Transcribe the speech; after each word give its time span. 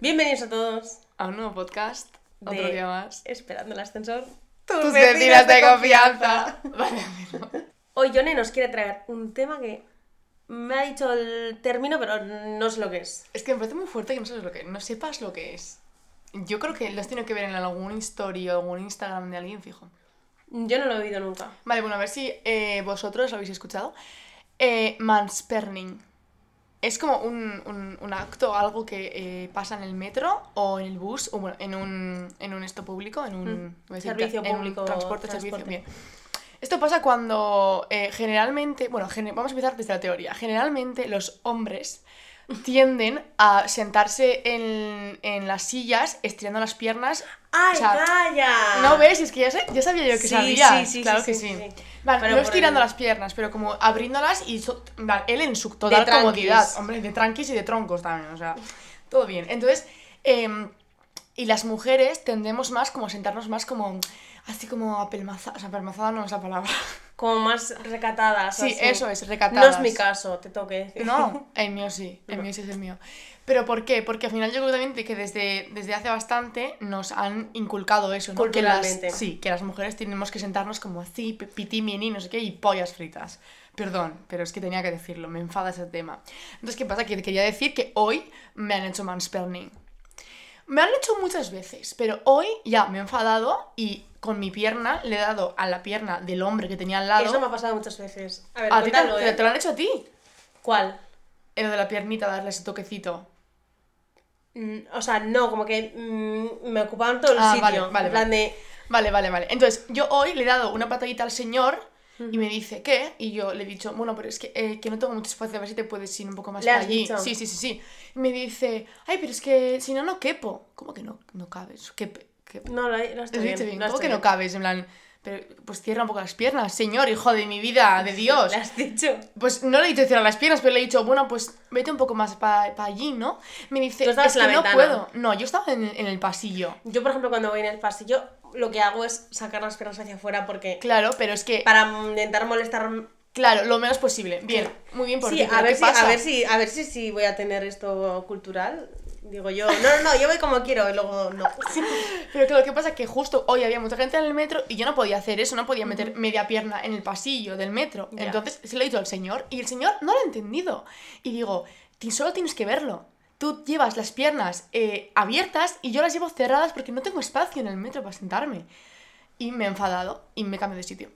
Bienvenidos 0.00 0.40
a 0.40 0.48
todos 0.48 0.98
a 1.18 1.26
un 1.26 1.36
nuevo 1.36 1.52
podcast, 1.52 2.16
de 2.40 2.58
otro 2.58 2.72
día 2.72 2.86
más. 2.86 3.20
Esperando 3.26 3.74
el 3.74 3.80
ascensor. 3.80 4.24
Tus 4.64 4.94
vecinas 4.94 5.46
de 5.46 5.60
confianza. 5.60 6.58
Vale, 6.64 7.02
amigo. 7.02 7.50
Hoy 7.92 8.10
Yone 8.10 8.34
nos 8.34 8.50
quiere 8.50 8.70
traer 8.70 9.02
un 9.08 9.34
tema 9.34 9.60
que 9.60 9.82
me 10.48 10.74
ha 10.74 10.84
dicho 10.84 11.12
el 11.12 11.60
término, 11.60 11.98
pero 12.00 12.24
no 12.24 12.70
sé 12.70 12.80
lo 12.80 12.90
que 12.90 12.96
es. 12.96 13.26
Es 13.34 13.42
que 13.42 13.52
me 13.52 13.58
parece 13.58 13.74
muy 13.74 13.86
fuerte 13.86 14.14
que 14.14 14.20
no 14.20 14.24
sabes 14.24 14.42
lo 14.42 14.50
que, 14.50 14.64
no 14.64 14.80
sepas 14.80 15.20
lo 15.20 15.34
que 15.34 15.52
es. 15.52 15.80
Yo 16.32 16.58
creo 16.60 16.72
que 16.72 16.90
lo 16.90 16.98
has 16.98 17.08
tenido 17.08 17.26
que 17.26 17.34
ver 17.34 17.44
en 17.44 17.54
algún 17.54 17.92
story 17.98 18.48
o 18.48 18.52
algún 18.52 18.80
Instagram 18.80 19.30
de 19.30 19.36
alguien 19.36 19.62
fijo. 19.62 19.90
Yo 20.48 20.78
no 20.78 20.86
lo 20.86 20.94
he 20.94 21.00
oído 21.00 21.20
nunca. 21.20 21.50
Vale, 21.66 21.82
bueno, 21.82 21.96
a 21.96 21.98
ver 21.98 22.08
si 22.08 22.32
eh, 22.44 22.80
vosotros 22.86 23.30
lo 23.30 23.36
habéis 23.36 23.50
escuchado. 23.50 23.92
Eh, 24.58 24.96
mansperning. 24.98 26.02
Es 26.82 26.98
como 26.98 27.18
un, 27.18 27.62
un, 27.66 27.98
un 28.00 28.12
acto, 28.14 28.54
algo 28.54 28.86
que 28.86 29.12
eh, 29.14 29.50
pasa 29.52 29.76
en 29.76 29.82
el 29.82 29.92
metro 29.92 30.40
o 30.54 30.80
en 30.80 30.86
el 30.86 30.98
bus, 30.98 31.28
o 31.32 31.38
bueno, 31.38 31.56
en 31.58 31.74
un, 31.74 32.28
en 32.38 32.54
un 32.54 32.64
esto 32.64 32.84
público, 32.84 33.24
en 33.26 33.34
un 33.34 33.76
Mm. 33.90 34.00
Servicio 34.00 34.42
en 34.44 34.56
público, 34.56 34.84
transporte, 34.86 35.28
transporte. 35.28 35.64
servicio. 35.64 35.66
Bien. 35.66 35.84
Esto 36.62 36.78
pasa 36.80 37.00
cuando 37.02 37.86
eh, 37.90 38.10
generalmente, 38.12 38.88
bueno, 38.88 39.08
gene- 39.08 39.32
vamos 39.32 39.52
a 39.52 39.54
empezar 39.54 39.76
desde 39.76 39.92
la 39.94 40.00
teoría. 40.00 40.32
Generalmente 40.34 41.06
los 41.08 41.40
hombres 41.42 42.02
tienden 42.64 43.22
a 43.38 43.68
sentarse 43.68 44.42
en, 44.44 45.18
en 45.22 45.46
las 45.48 45.62
sillas 45.62 46.18
estirando 46.22 46.60
las 46.60 46.74
piernas. 46.74 47.24
¡Ay, 47.52 47.74
O 47.74 47.78
sea! 47.78 48.80
¿No 48.82 48.98
ves? 48.98 49.20
Es 49.20 49.32
que 49.32 49.40
ya, 49.40 49.50
sé- 49.50 49.66
ya 49.72 49.82
sabía 49.82 50.04
yo 50.06 50.12
que 50.20 50.28
Sí, 50.28 50.28
sabías. 50.28 50.80
sí, 50.80 50.86
sí, 50.86 51.02
claro 51.02 51.20
sí, 51.20 51.26
que 51.26 51.34
sí. 51.34 51.58
Vale, 52.04 52.20
Pero 52.20 52.36
no 52.36 52.42
estirando 52.42 52.80
el- 52.80 52.84
las 52.84 52.94
piernas, 52.94 53.34
pero 53.34 53.50
como 53.50 53.72
abriéndolas 53.80 54.44
y 54.48 54.60
so- 54.60 54.84
él 55.26 55.40
en 55.40 55.56
su 55.56 55.70
total 55.70 56.06
comodidad. 56.08 56.68
Hombre, 56.76 57.00
de 57.00 57.12
tranquis 57.12 57.50
y 57.50 57.54
de 57.54 57.62
troncos 57.62 58.02
también, 58.02 58.32
o 58.32 58.36
sea, 58.36 58.54
todo 59.08 59.26
bien. 59.26 59.46
Entonces, 59.48 59.86
em, 60.24 60.70
y 61.36 61.44
las 61.46 61.64
mujeres 61.64 62.24
tendemos 62.24 62.70
más 62.70 62.90
como 62.90 63.08
sentarnos 63.08 63.48
más 63.48 63.66
como, 63.66 63.98
así 64.46 64.66
como 64.66 65.00
apelmazadas, 65.00 65.56
o 65.56 65.60
sea, 65.60 65.68
apelmazada 65.68 66.12
no 66.12 66.24
es 66.24 66.30
la 66.30 66.40
palabra. 66.40 66.70
Como 67.20 67.38
más 67.40 67.74
recatadas. 67.84 68.56
Sí, 68.56 68.70
así. 68.72 68.78
eso 68.80 69.06
es, 69.10 69.20
No 69.24 69.28
recatadas. 69.28 69.74
es 69.76 69.82
mi 69.82 69.92
caso, 69.92 70.38
te 70.38 70.48
tengo 70.48 70.66
que 70.66 70.84
decir. 70.86 71.04
No, 71.04 71.48
el 71.54 71.70
mío 71.70 71.90
sí, 71.90 72.18
el 72.26 72.38
No. 72.38 72.42
mío 72.44 72.54
sí 72.54 72.62
es 72.62 72.68
el 72.70 72.78
mío. 72.78 72.96
¿Pero 73.44 73.66
por 73.66 73.84
qué? 73.84 74.02
Porque 74.02 74.24
al 74.24 74.32
final 74.32 74.50
yo 74.52 74.60
creo 74.62 74.70
también 74.70 74.94
que 74.94 75.14
desde, 75.14 75.68
desde 75.72 75.92
hace 75.92 76.08
bastante 76.08 76.76
nos 76.80 77.12
han 77.12 77.50
inculcado 77.52 78.14
eso, 78.14 78.32
¿no? 78.32 78.50
Que 78.50 78.62
las, 78.62 79.00
sí, 79.12 79.36
que 79.36 79.50
las 79.50 79.60
mujeres 79.60 79.96
tenemos 79.96 80.30
que 80.30 80.38
sentarnos 80.38 80.80
como 80.80 81.02
así, 81.02 81.34
pi- 81.34 81.44
pití, 81.44 81.82
mini, 81.82 82.08
no 82.08 82.20
sé 82.20 82.30
qué, 82.30 82.38
y 82.38 82.52
pollas 82.52 82.94
fritas. 82.94 83.38
Perdón, 83.74 84.14
pero 84.26 84.42
es 84.42 84.52
que 84.54 84.62
tenía 84.62 84.82
que 84.82 84.90
decirlo, 84.90 85.28
me 85.28 85.40
enfada 85.40 85.70
ese 85.70 85.84
tema. 85.84 86.20
Entonces, 86.54 86.76
¿qué 86.76 86.86
pasa? 86.86 87.04
Que 87.04 87.20
quería 87.20 87.42
decir 87.42 87.74
que 87.74 87.92
hoy 87.96 88.24
me 88.54 88.72
han 88.74 88.84
hecho 88.84 89.04
mansplaining. 89.04 89.70
Me 90.70 90.82
han 90.82 90.88
hecho 90.96 91.16
muchas 91.20 91.50
veces, 91.50 91.94
pero 91.98 92.20
hoy 92.24 92.46
ya 92.64 92.86
me 92.86 92.98
he 92.98 93.00
enfadado 93.00 93.72
y 93.74 94.04
con 94.20 94.38
mi 94.38 94.50
pierna 94.52 95.00
le 95.02 95.16
he 95.16 95.20
dado 95.20 95.52
a 95.56 95.66
la 95.66 95.82
pierna 95.82 96.20
del 96.20 96.42
hombre 96.42 96.68
que 96.68 96.76
tenía 96.76 96.98
al 96.98 97.08
lado. 97.08 97.24
Eso 97.24 97.40
me 97.40 97.46
ha 97.46 97.50
pasado 97.50 97.74
muchas 97.74 97.98
veces. 97.98 98.46
A 98.54 98.62
ver, 98.62 98.72
¿A 98.72 98.78
ti 98.84 98.84
te, 98.84 98.96
cuéntalo, 98.98 99.16
te- 99.18 99.28
¿eh? 99.28 99.32
te 99.32 99.42
lo 99.42 99.48
han 99.48 99.56
hecho 99.56 99.70
a 99.70 99.74
ti? 99.74 99.90
¿Cuál? 100.62 101.00
Lo 101.56 101.70
de 101.70 101.76
la 101.76 101.88
piernita, 101.88 102.28
darle 102.28 102.50
ese 102.50 102.62
toquecito. 102.62 103.26
Mm, 104.54 104.78
O 104.94 105.02
sea, 105.02 105.18
no, 105.20 105.50
como 105.50 105.64
que 105.66 105.92
mm, 105.94 106.68
me 106.70 106.82
ocupaban 106.82 107.20
todo 107.20 107.32
el 107.32 107.38
Ah, 107.40 107.50
sitio. 107.52 107.62
vale, 107.62 107.80
vale, 107.90 108.06
en 108.06 108.10
plan 108.12 108.30
de. 108.30 108.56
Vale, 108.88 109.10
vale, 109.10 109.30
vale. 109.30 109.46
Entonces, 109.50 109.86
yo 109.88 110.06
hoy 110.10 110.34
le 110.34 110.42
he 110.42 110.46
dado 110.46 110.72
una 110.72 110.88
patadita 110.88 111.24
al 111.24 111.30
señor 111.32 111.80
y 112.30 112.38
me 112.38 112.48
dice, 112.48 112.82
¿qué? 112.82 113.14
Y 113.18 113.32
yo 113.32 113.54
le 113.54 113.62
he 113.64 113.66
dicho, 113.66 113.92
bueno, 113.94 114.14
pero 114.14 114.28
es 114.28 114.38
que, 114.38 114.52
eh, 114.54 114.80
que 114.80 114.90
no 114.90 114.98
tengo 114.98 115.14
mucho 115.14 115.28
espacio, 115.30 115.56
a 115.56 115.60
ver 115.60 115.68
si 115.68 115.74
te 115.74 115.84
puedes 115.84 116.18
ir 116.20 116.28
un 116.28 116.34
poco 116.34 116.52
más 116.52 116.64
¿Le 116.64 116.70
para 116.70 116.82
has 116.82 116.86
allí. 116.86 117.02
dicho? 117.02 117.18
Sí, 117.18 117.34
sí, 117.34 117.46
sí, 117.46 117.56
sí. 117.56 117.80
Y 118.14 118.18
me 118.18 118.32
dice, 118.32 118.86
ay, 119.06 119.18
pero 119.20 119.30
es 119.32 119.40
que 119.40 119.80
si 119.80 119.94
no, 119.94 120.02
no 120.02 120.18
quepo. 120.20 120.68
¿Cómo 120.74 120.92
que 120.94 121.02
no, 121.02 121.20
no 121.34 121.48
cabes? 121.48 121.92
¿Qué, 121.92 122.12
qué- 122.44 122.62
No, 122.70 122.88
lo, 122.88 122.96
lo 122.96 123.04
¿Lo 123.04 123.22
estoy 123.24 123.38
has 123.38 123.44
bien. 123.44 123.54
dicho 123.54 123.64
bien? 123.64 123.78
lo 123.78 123.86
¿Cómo 123.86 123.98
que 123.98 124.08
no 124.08 124.20
cabes? 124.20 124.54
En 124.54 124.60
plan, 124.60 124.86
pero, 125.22 125.44
pues 125.66 125.82
cierra 125.82 126.02
un 126.02 126.08
poco 126.08 126.20
las 126.20 126.34
piernas, 126.34 126.74
señor, 126.74 127.08
hijo 127.08 127.32
de 127.32 127.44
mi 127.46 127.60
vida, 127.60 128.02
de 128.02 128.12
Dios. 128.12 128.50
¿Le 128.52 128.56
has 128.56 128.74
dicho? 128.74 129.18
Pues 129.38 129.62
no 129.62 129.78
le 129.80 129.86
he 129.86 129.88
dicho 129.90 130.06
cierra 130.06 130.22
las 130.22 130.36
piernas, 130.36 130.60
pero 130.62 130.72
le 130.72 130.80
he 130.80 130.82
dicho, 130.84 131.04
bueno, 131.04 131.28
pues 131.28 131.58
vete 131.70 131.90
un 131.90 131.96
poco 131.98 132.14
más 132.14 132.36
para 132.36 132.72
allí, 132.84 133.12
¿no? 133.12 133.38
Me 133.68 133.80
dice, 133.80 134.04
Tú 134.04 134.10
es 134.18 134.32
que 134.32 134.38
la 134.38 134.46
no 134.46 134.52
ventana. 134.62 134.74
puedo. 134.74 135.08
No, 135.14 135.34
yo 135.34 135.44
estaba 135.44 135.72
en, 135.72 135.84
en 135.94 136.06
el 136.06 136.18
pasillo. 136.18 136.74
Yo, 136.84 137.02
por 137.02 137.10
ejemplo, 137.10 137.28
cuando 137.28 137.50
voy 137.50 137.60
en 137.60 137.66
el 137.66 137.78
pasillo, 137.78 138.24
lo 138.54 138.70
que 138.70 138.80
hago 138.80 139.04
es 139.04 139.26
sacar 139.30 139.60
las 139.62 139.76
piernas 139.76 139.98
hacia 139.98 140.14
afuera 140.14 140.46
porque. 140.46 140.78
Claro, 140.80 141.10
pero 141.18 141.32
es 141.34 141.44
que, 141.44 141.60
Para 141.64 141.86
intentar 142.08 142.46
molestar. 142.46 142.90
claro, 143.32 143.66
lo 143.66 143.78
menos 143.78 143.98
posible. 143.98 144.40
Bien, 144.42 144.68
muy 144.92 145.06
bien 145.06 145.20
por 145.20 145.30
Sí, 145.30 145.36
ti, 145.36 145.42
a 145.42 145.60
ver, 145.62 145.72
¿qué 145.72 145.76
si, 145.76 145.84
a 145.84 146.06
ver 146.06 146.18
si, 146.18 146.44
a 146.44 146.56
ver 146.56 146.68
si, 146.68 146.84
si 146.84 147.10
voy 147.10 147.24
a 147.24 147.36
tener 147.36 147.62
esto 147.64 148.24
cultural. 148.26 148.88
Digo 149.22 149.50
yo, 149.50 149.66
no, 149.66 149.72
no, 149.72 150.02
no, 150.02 150.20
yo 150.20 150.28
voy 150.28 150.38
como 150.38 150.62
quiero 150.62 150.88
y 150.88 150.94
luego 150.94 151.30
no. 151.30 151.44
Pero 152.32 152.46
claro, 152.46 152.64
¿qué 152.64 152.72
pasa? 152.72 152.94
Que 152.94 153.06
justo 153.06 153.44
hoy 153.48 153.62
había 153.64 153.78
mucha 153.78 153.96
gente 153.96 154.16
en 154.16 154.24
el 154.24 154.32
metro 154.34 154.62
y 154.68 154.76
yo 154.76 154.86
no 154.86 154.94
podía 154.94 155.18
hacer 155.18 155.40
eso, 155.40 155.56
no 155.56 155.66
podía 155.66 155.84
meter 155.84 156.14
media 156.16 156.46
pierna 156.46 156.80
en 156.82 156.94
el 156.94 157.02
pasillo 157.02 157.56
del 157.58 157.70
metro. 157.70 158.08
Ya. 158.12 158.24
Entonces 158.24 158.60
se 158.64 158.76
lo 158.76 158.82
he 158.82 158.86
dicho 158.86 158.98
al 158.98 159.06
señor 159.06 159.46
y 159.50 159.60
el 159.60 159.66
señor 159.66 159.92
no 160.00 160.12
lo 160.14 160.18
ha 160.18 160.22
entendido. 160.24 160.84
Y 161.22 161.32
digo, 161.32 161.64
"Ti- 161.98 162.10
solo 162.10 162.32
tienes 162.32 162.54
que 162.54 162.64
verlo. 162.64 163.04
Tú 163.36 163.62
llevas 163.64 163.96
las 163.98 164.10
piernas 164.10 164.68
eh, 164.72 165.12
abiertas 165.14 165.76
y 165.82 165.92
yo 165.92 166.00
las 166.02 166.12
llevo 166.14 166.28
cerradas 166.30 166.72
porque 166.72 166.92
no 166.92 167.02
tengo 167.02 167.20
espacio 167.20 167.60
en 167.60 167.68
el 167.68 167.76
metro 167.76 168.02
para 168.02 168.14
sentarme. 168.14 168.64
Y 169.38 169.52
me 169.52 169.64
he 169.64 169.68
enfadado 169.68 170.24
y 170.34 170.44
me 170.44 170.58
cambio 170.58 170.76
de 170.78 170.82
sitio. 170.82 171.10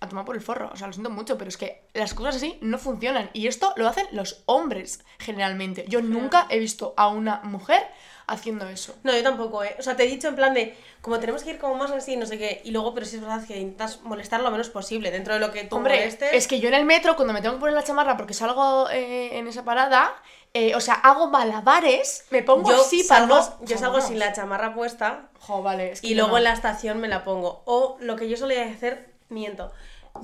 A 0.00 0.08
tomar 0.08 0.24
por 0.26 0.36
el 0.36 0.42
forro, 0.42 0.70
o 0.72 0.76
sea, 0.76 0.86
lo 0.86 0.92
siento 0.92 1.08
mucho, 1.10 1.38
pero 1.38 1.48
es 1.48 1.56
que 1.56 1.82
las 1.94 2.12
cosas 2.12 2.36
así 2.36 2.58
no 2.60 2.76
funcionan. 2.78 3.30
Y 3.32 3.46
esto 3.46 3.72
lo 3.76 3.88
hacen 3.88 4.06
los 4.12 4.42
hombres 4.44 5.02
generalmente. 5.18 5.86
Yo 5.88 6.02
nunca 6.02 6.46
he 6.50 6.58
visto 6.58 6.92
a 6.98 7.08
una 7.08 7.40
mujer 7.44 7.82
haciendo 8.26 8.68
eso. 8.68 8.94
No, 9.04 9.14
yo 9.16 9.22
tampoco, 9.22 9.62
¿eh? 9.64 9.74
O 9.78 9.82
sea, 9.82 9.96
te 9.96 10.04
he 10.04 10.06
dicho 10.08 10.28
en 10.28 10.34
plan 10.34 10.52
de, 10.52 10.76
como 11.00 11.18
tenemos 11.18 11.44
que 11.44 11.50
ir 11.50 11.58
como 11.58 11.76
más 11.76 11.90
así, 11.92 12.16
no 12.16 12.26
sé 12.26 12.36
qué, 12.38 12.60
y 12.64 12.72
luego, 12.72 12.92
pero 12.92 13.06
sí 13.06 13.16
es 13.16 13.22
verdad 13.22 13.46
que 13.46 13.56
intentas 13.56 14.02
molestar 14.02 14.40
lo 14.40 14.50
menos 14.50 14.68
posible 14.68 15.10
dentro 15.10 15.34
de 15.34 15.40
lo 15.40 15.52
que 15.52 15.64
tú 15.64 15.76
Hombre, 15.76 15.96
molestes. 15.96 16.30
es 16.32 16.46
que 16.48 16.60
yo 16.60 16.68
en 16.68 16.74
el 16.74 16.84
metro, 16.84 17.16
cuando 17.16 17.32
me 17.32 17.40
tengo 17.40 17.54
que 17.54 17.60
poner 17.60 17.74
la 17.74 17.84
chamarra 17.84 18.16
porque 18.16 18.34
salgo 18.34 18.90
eh, 18.90 19.38
en 19.38 19.46
esa 19.46 19.64
parada, 19.64 20.12
eh, 20.52 20.74
o 20.74 20.80
sea, 20.80 20.94
hago 20.94 21.28
malabares, 21.28 22.26
me 22.30 22.42
pongo 22.42 22.68
yo 22.70 22.82
así 22.82 23.04
para 23.04 23.20
salgo, 23.28 23.36
no... 23.36 23.64
yo 23.66 23.78
salgo 23.78 24.00
sin 24.00 24.18
la 24.18 24.32
chamarra 24.32 24.74
puesta 24.74 25.28
Jo, 25.40 25.62
vale, 25.62 25.92
es 25.92 26.00
que 26.00 26.08
y 26.08 26.14
luego 26.14 26.32
no. 26.32 26.38
en 26.38 26.44
la 26.44 26.52
estación 26.52 26.98
me 26.98 27.08
la 27.08 27.22
pongo. 27.24 27.62
O 27.66 27.96
lo 28.00 28.16
que 28.16 28.28
yo 28.28 28.36
solía 28.36 28.64
hacer, 28.64 29.15
miento. 29.28 29.72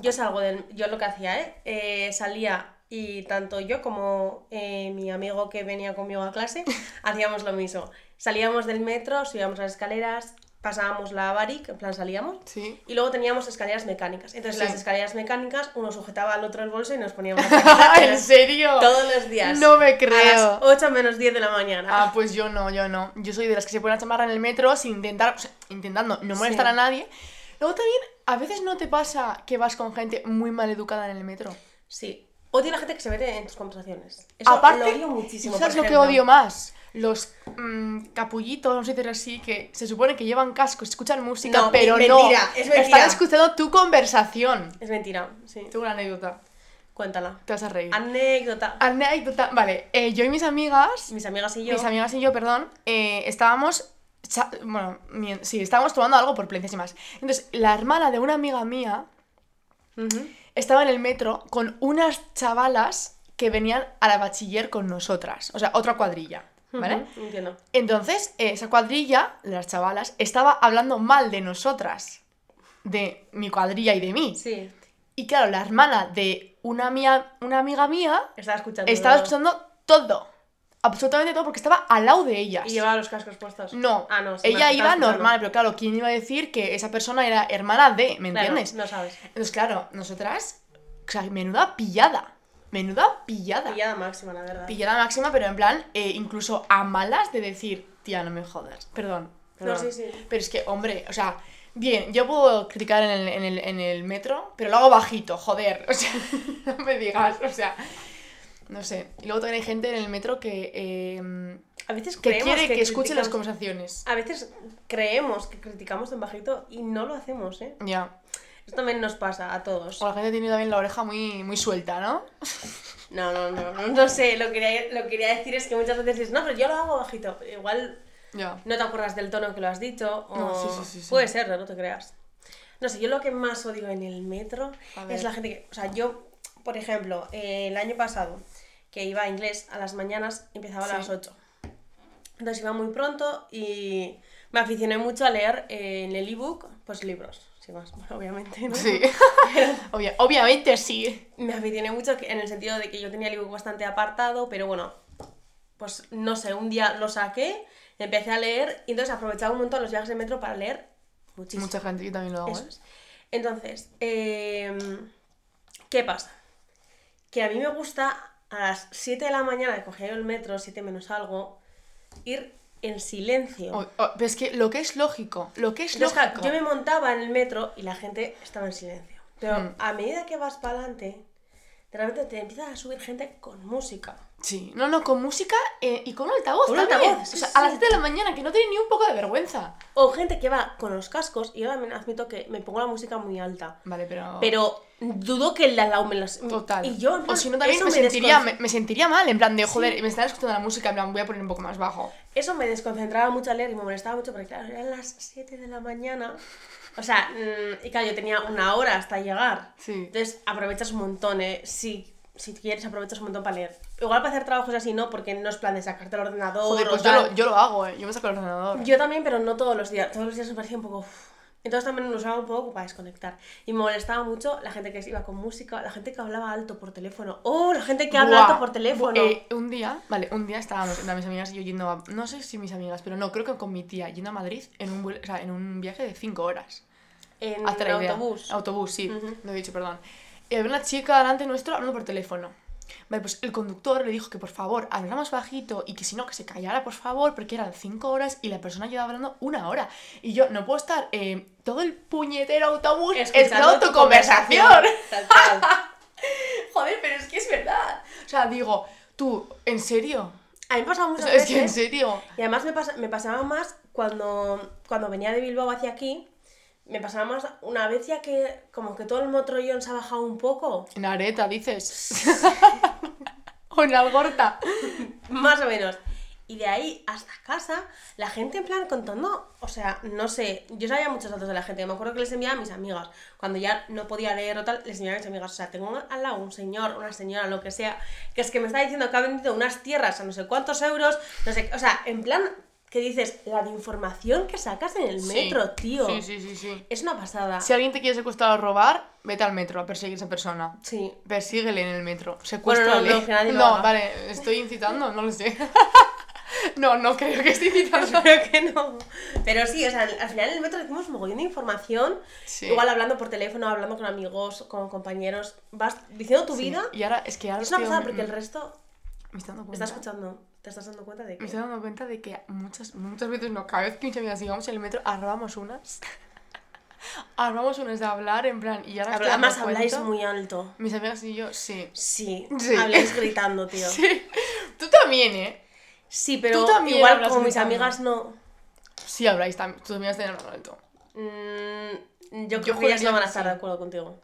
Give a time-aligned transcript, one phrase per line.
[0.01, 0.65] Yo salgo del.
[0.71, 1.55] Yo lo que hacía, ¿eh?
[1.65, 6.63] Eh, salía y tanto yo como eh, mi amigo que venía conmigo a clase
[7.03, 7.89] hacíamos lo mismo.
[8.17, 12.37] Salíamos del metro, subíamos las escaleras, pasábamos la Baric, en plan salíamos.
[12.45, 12.81] Sí.
[12.87, 14.33] Y luego teníamos escaleras mecánicas.
[14.33, 14.65] Entonces, Sí.
[14.67, 18.71] las escaleras mecánicas, uno sujetaba al otro el bolso y nos poníamos a ¿En serio?
[18.79, 19.59] todos los días.
[19.59, 20.59] No me A las creo.
[20.61, 21.89] 8 menos 10 de la mañana.
[21.91, 23.11] Ah, pues yo no, yo no.
[23.15, 25.37] Yo soy de las que se pone la chamarra en el metro sin intentar, o
[25.39, 26.71] sea, intentando no molestar Sí.
[26.71, 27.07] a nadie.
[27.59, 31.17] Luego también, a veces no te pasa que vas con gente muy mal educada en
[31.17, 31.55] el metro.
[31.87, 32.29] Sí.
[32.51, 34.27] Odio a la gente que se mete en tus conversaciones.
[34.37, 35.57] Eso Aparte, lo odio muchísimo.
[35.57, 36.73] ¿sabes lo que odio más?
[36.93, 41.57] Los mm, capullitos, no sé decir así, que se supone que llevan cascos, escuchan música,
[41.59, 42.17] No, pero es no.
[42.19, 42.81] mentira, es mentira.
[42.83, 44.69] Están escuchando tu conversación.
[44.79, 45.61] Es mentira, sí.
[45.71, 46.41] Tengo una anécdota.
[46.93, 47.39] Cuéntala.
[47.45, 47.89] Te vas a reír.
[47.91, 48.77] Anécdota.
[48.79, 49.49] Anécdota.
[49.51, 51.73] Vale, eh, yo y mis amigas, Mis amigas y yo.
[51.73, 53.89] mis amigas y yo, perdón, eh, estábamos.
[54.63, 54.97] Bueno,
[55.41, 56.95] sí, estábamos tomando algo por plencias y más.
[57.15, 59.05] Entonces, la hermana de una amiga mía
[60.55, 65.51] estaba en el metro con unas chavalas que venían a la bachiller con nosotras.
[65.53, 66.45] O sea, otra cuadrilla.
[66.71, 67.05] ¿Vale?
[67.15, 67.55] Entiendo.
[67.71, 72.21] Entonces, eh, esa cuadrilla, de las chavalas, estaba hablando mal de nosotras.
[72.83, 74.35] De mi cuadrilla y de mí.
[74.35, 74.71] Sí.
[75.15, 78.91] Y claro, la hermana de una, mía, una amiga mía Estaba escuchando.
[78.91, 80.27] estaba escuchando todo.
[80.85, 82.65] Absolutamente todo, porque estaba al lado de ellas.
[82.67, 83.73] Y llevaba los cascos puestos.
[83.73, 84.37] No, Ah, no.
[84.37, 87.91] sí, ella iba normal, pero claro, ¿quién iba a decir que esa persona era hermana
[87.91, 88.17] de?
[88.19, 88.73] ¿Me Claro, entiendes?
[88.73, 89.17] no sabes.
[89.23, 90.61] Entonces, claro, nosotras,
[91.07, 92.33] o sea, menuda pillada.
[92.71, 93.71] Menuda pillada.
[93.73, 94.65] Pillada máxima, la verdad.
[94.65, 98.87] Pillada máxima, pero en plan, eh, incluso a malas de decir, tía, no me jodas.
[98.93, 99.29] Perdón.
[99.59, 99.79] No, perdón.
[99.79, 100.25] sí, sí.
[100.27, 101.37] Pero es que, hombre, o sea,
[101.75, 105.37] bien, yo puedo criticar en el, en el, en el metro, pero lo hago bajito,
[105.37, 105.85] joder.
[105.87, 106.11] O sea,
[106.65, 107.73] no me digas, o sea.
[108.73, 109.07] No sé.
[109.21, 112.75] Y luego también hay gente en el metro que, eh, A veces que creemos quiere
[112.75, 114.03] que, escuche las conversaciones.
[114.07, 114.51] A veces
[114.87, 117.75] creemos que criticamos en bajito y no lo hacemos, ¿eh?
[117.85, 118.17] Ya.
[118.65, 120.01] Esto también nos pasa a todos.
[120.01, 122.23] O la gente tiene también la oreja muy, muy suelta, ¿no?
[123.11, 124.37] No, no, no, no, no sé.
[124.37, 126.67] Lo que quería, lo que quería decir es que muchas veces dices, no, pero yo
[126.67, 127.37] lo hago bajito.
[127.51, 127.99] Igual
[128.33, 128.59] Ya.
[128.65, 130.25] no te acuerdas del tono que lo has dicho.
[130.29, 130.35] O...
[130.35, 131.09] No, sí, sí, sí.
[131.09, 132.15] Puede ser, no te creas.
[132.79, 134.71] No sé, yo lo que más odio en el metro
[135.09, 135.67] es la gente que.
[135.69, 136.27] O sea, yo,
[136.63, 138.39] por ejemplo, eh, el año pasado,
[138.93, 140.91] que iba a inglés a las mañanas, empezaba Sí.
[140.93, 141.35] a las 8.
[142.37, 144.17] Entonces iba muy pronto y
[144.51, 148.69] me aficioné mucho a leer eh, en el ebook, pues libros, sin más, bueno, obviamente,
[148.69, 148.75] ¿no?
[148.75, 149.01] Sí.
[149.91, 151.27] Obvia- obviamente sí.
[151.37, 154.67] Me aficioné mucho en el sentido de que yo tenía el ebook bastante apartado, pero
[154.67, 154.93] bueno,
[155.77, 157.65] pues no sé, un día lo saqué,
[157.97, 160.87] empecé a leer y entonces aprovechaba un montón los viajes de metro para leer
[161.35, 161.65] muchísimo.
[161.65, 162.67] Mucha gente, yo también lo hago, Eso ¿eh?
[162.69, 162.81] es.
[163.31, 165.09] Entonces, em,
[165.89, 166.31] ¿qué pasa?
[167.31, 170.25] Que a mí me gusta a las 7 de la mañana, que cogía yo el
[170.25, 171.59] metro, 7 menos algo,
[172.25, 173.73] ir en silencio.
[173.77, 176.47] O- o- pero es que lo que es lógico, lo que es Entonces, claro, lógico.
[176.47, 179.21] yo me montaba en el metro y la gente estaba en silencio.
[179.39, 179.75] Pero Mm.
[179.79, 181.17] a medida que vas para adelante,
[181.91, 184.15] de repente te empiezan a subir gente con música.
[184.43, 187.11] Sí, no, no, con música eh, y con un altavoz Con también.
[187.11, 187.77] altavoz, sí, o sea, sí, a las sí.
[187.79, 189.75] 7 de la mañana, que no tiene ni un poco de vergüenza.
[189.93, 192.87] O gente que va con los cascos, y yo también admito que me pongo la
[192.87, 193.79] música muy alta.
[193.85, 194.39] Vale, pero...
[194.41, 196.39] Pero dudo que al lado me las...
[196.39, 196.85] Total.
[196.85, 199.29] Y yo, en o plan, si no, también eso me sentiría, me, me sentiría mal,
[199.29, 201.47] en plan de, joder, me están escuchando la música, en plan, voy a poner un
[201.47, 202.11] poco más bajo.
[202.35, 205.57] Eso me desconcentraba mucho al leer y me molestaba mucho porque, claro, eran las 7
[205.57, 206.35] de la mañana.
[206.97, 209.73] O sea, mm, y claro, yo tenía una hora hasta llegar.
[209.77, 209.93] Sí.
[209.93, 211.61] Entonces aprovechas un montón, ¿eh?
[211.63, 213.77] Si, si quieres, aprovechas un montón para leer.
[214.01, 216.87] Igual para hacer trabajos así, no, porque no es plan de sacarte el ordenador Joder,
[216.87, 217.29] o pues yo tal.
[217.29, 217.95] lo, yo lo hago, eh.
[217.99, 218.83] Yo me saco el ordenador.
[218.83, 220.11] Yo también, pero no todos los días.
[220.11, 221.05] Todos los días me parecía un poco...
[221.65, 223.37] Entonces también lo usaba un poco para desconectar.
[223.65, 226.77] Y me molestaba mucho la gente que iba con música, la gente que hablaba alto
[226.77, 227.39] por teléfono.
[227.43, 227.71] ¡Oh!
[227.73, 229.21] La gente que habla Buah, alto por teléfono.
[229.21, 232.03] eh, un día, vale, un día estábamos, en plan, mis amigas y yo yendo a,
[232.09, 234.63] no sé si mis amigas, pero no, creo que con mi tía, yendo a Madrid
[234.77, 236.83] en un, o sea, en un viaje de 5 horas.
[237.39, 238.11] en idea.
[238.11, 238.51] autobús.
[238.51, 239.33] Autobús, sí, Ujú.
[239.45, 239.99] lo he dicho, perdón.
[240.53, 242.51] Y había una chica delante nuestro hablando por teléfono.
[243.09, 246.15] Vale, pues el conductor le dijo que por favor hablara más bajito y que si
[246.15, 249.35] no, que se callara, por favor, porque eran 5 horas y la persona llevaba hablando
[249.39, 249.89] una hora.
[250.21, 254.83] Y yo no puedo estar eh, todo el puñetero autobús escuchando tu conversación.
[255.09, 255.61] Tal cual.
[256.71, 258.03] Joder, pero es que es verdad.
[258.23, 258.85] O sea, digo,
[259.15, 260.31] tú, ¿en serio?
[260.69, 262.21] A mí me pasaba O muchas es que en serio.
[262.37, 266.27] Y además me, pasa- me pasaba más cuando, cuando venía de Bilbao hacia aquí.
[266.85, 270.23] Me pasaba más una vez ya que como que todo el motrollón se ha bajado
[270.23, 270.87] un poco.
[270.95, 272.25] En areta, dices.
[273.69, 274.59] o en algorta.
[275.29, 275.97] Más o menos.
[276.45, 277.85] Y de ahí hasta casa,
[278.17, 281.63] la gente en plan contando, o sea, no sé, yo sabía muchos datos de la
[281.63, 284.65] gente, me acuerdo que les enviaba a mis amigas, cuando ya no podía leer o
[284.65, 287.47] tal, les enviaba a mis amigas, o sea, tengo al lado un señor, una señora,
[287.47, 287.97] lo que sea,
[288.35, 290.81] que es que me está diciendo que ha vendido unas tierras a no sé cuántos
[290.81, 292.43] euros, no sé, o sea, en plan,
[292.93, 295.33] que dices, la de información que sacas en el Sí.
[295.33, 296.85] metro, tío, Sí, sí, sí, sí.
[296.87, 297.59] es una pasada.
[297.59, 300.77] Si alguien te quiere secuestrar o robar, vete al metro a perseguir a esa persona.
[300.83, 301.11] Sí.
[301.27, 302.33] Persíguele en el metro.
[302.33, 303.09] Bueno, Secuéstrale.
[303.09, 303.81] no, no, que nadie lo No, haga.
[303.81, 305.57] vale, estoy incitando, no lo sé.
[306.75, 308.15] no, no creo que esté incitando.
[308.17, 308.97] Espero que no.
[309.43, 312.19] Pero sí, o sea, al final en el metro decimos mogollón de información.
[312.45, 312.67] Sí.
[312.67, 315.55] Igual hablando por teléfono, hablando con amigos, con compañeros.
[315.71, 316.83] Vas diciendo tu Sí, vida.
[316.91, 318.77] Y ahora, es que ahora Es una pasada porque el resto
[319.33, 319.83] Me estoy dando cuenta.
[319.83, 320.41] está escuchando.
[320.61, 321.45] Te estás dando cuenta de Me que.
[321.45, 324.67] estoy dando cuenta de que muchas, muchas veces, no, cada vez que mis amigas íbamos
[324.69, 325.99] en el metro, armamos unas.
[327.35, 330.73] armamos unas de hablar, en plan, y ahora me dando Además habláis muy alto.
[330.77, 331.89] Mis amigas y yo, sí.
[331.93, 332.75] Sí, Sí.
[332.75, 333.89] habláis gritando, tío.
[333.89, 334.27] Sí, Sí.
[334.77, 335.59] Tú también, ¿eh?
[336.41, 338.33] pero Tú también igual como mis amigas no.
[339.05, 339.83] Sí, habláis también.
[339.83, 340.77] Tus amigas tienen alto.
[341.15, 343.49] Mm, yo Yo creo que ellas no van a estar sí.
[343.49, 344.19] de acuerdo contigo.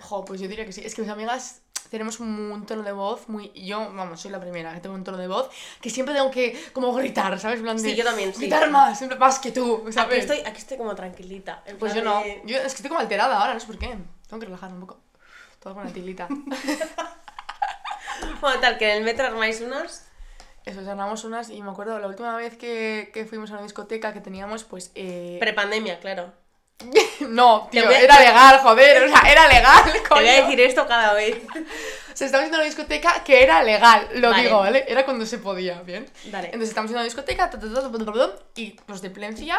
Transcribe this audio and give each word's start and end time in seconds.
Jo, 0.00 0.24
pues 0.24 0.40
yo 0.40 0.48
diría 0.48 0.64
que 0.64 0.72
sí. 0.72 0.82
Es 0.84 0.94
que 0.94 1.02
mis 1.02 1.10
amigas 1.10 1.62
tenemos 1.90 2.20
un 2.20 2.64
tono 2.66 2.82
de 2.82 2.92
voz 2.92 3.28
muy... 3.28 3.50
Yo, 3.54 3.78
vamos, 3.94 4.20
soy 4.20 4.30
la 4.30 4.40
primera 4.40 4.72
que 4.74 4.80
tengo 4.80 4.94
un 4.94 5.04
tono 5.04 5.18
de 5.18 5.28
voz 5.28 5.48
que 5.80 5.90
siempre 5.90 6.14
tengo 6.14 6.30
que 6.30 6.58
como 6.72 6.92
gritar, 6.94 7.38
¿sabes? 7.40 7.60
Plan 7.60 7.76
de, 7.76 7.82
Sí, 7.82 7.94
yo 7.96 8.04
también, 8.04 8.32
sí. 8.32 8.40
Gritar 8.40 8.70
más, 8.70 8.96
siempre 8.98 9.18
más 9.18 9.38
que 9.38 9.52
tú, 9.52 9.82
Aquí 9.84 9.92
¿sabes? 9.92 10.18
estoy, 10.20 10.38
aquí 10.40 10.58
estoy 10.58 10.76
como 10.78 10.94
tranquilita. 10.94 11.62
Pues 11.78 11.94
yo 11.94 12.02
no. 12.02 12.20
de- 12.22 12.42
Yo, 12.44 12.56
es 12.58 12.62
que 12.72 12.76
estoy 12.76 12.88
como 12.88 13.00
alterada 13.00 13.38
ahora, 13.40 13.54
no 13.54 13.60
sé 13.60 13.66
por 13.66 13.78
qué. 13.78 13.96
Tengo 14.28 14.40
que 14.40 14.46
relajar 14.46 14.72
un 14.72 14.80
poco. 14.80 14.98
Todo 15.60 15.74
con 15.74 15.84
la 15.84 15.92
tilita. 15.92 16.28
Bueno, 18.40 18.60
tal, 18.60 18.78
que 18.78 18.90
en 18.90 18.98
el 18.98 19.04
metro 19.04 19.26
armáis 19.26 19.60
unas. 19.60 20.06
Eso, 20.64 20.80
armamos 20.88 21.24
unas 21.24 21.50
y 21.50 21.62
me 21.62 21.70
acuerdo 21.70 21.98
la 21.98 22.08
última 22.08 22.36
vez 22.36 22.56
que, 22.56 23.10
que 23.14 23.24
fuimos 23.24 23.50
a 23.50 23.54
una 23.54 23.62
discoteca 23.62 24.12
que 24.12 24.20
teníamos, 24.20 24.64
pues... 24.64 24.90
Eh... 24.94 25.38
Prepandemia, 25.40 25.98
claro. 25.98 26.32
no, 27.28 27.68
tío, 27.70 27.88
a- 27.88 27.98
era 27.98 28.20
legal, 28.20 28.58
joder, 28.60 29.02
o 29.04 29.08
sea, 29.08 29.30
era 29.30 29.48
legal, 29.48 29.92
Te 29.92 30.02
coño. 30.02 30.20
voy 30.20 30.28
a 30.30 30.42
decir 30.42 30.60
esto 30.60 30.86
cada 30.86 31.12
vez. 31.14 31.36
O 31.44 32.16
sea, 32.18 32.26
estamos 32.26 32.48
en 32.48 32.54
una 32.54 32.64
discoteca 32.64 33.22
que 33.24 33.42
era 33.42 33.62
legal, 33.62 34.08
lo 34.14 34.30
Vale. 34.30 34.42
digo, 34.42 34.58
¿vale? 34.58 34.84
Era 34.88 35.04
cuando 35.04 35.26
se 35.26 35.38
podía, 35.38 35.82
¿bien? 35.82 36.08
Dale. 36.26 36.46
Entonces 36.46 36.70
estamos 36.70 36.90
en 36.90 36.96
una 36.96 37.04
discoteca, 37.04 37.50
y 38.56 38.76
los 38.86 39.02
de 39.02 39.10
Plencia, 39.10 39.58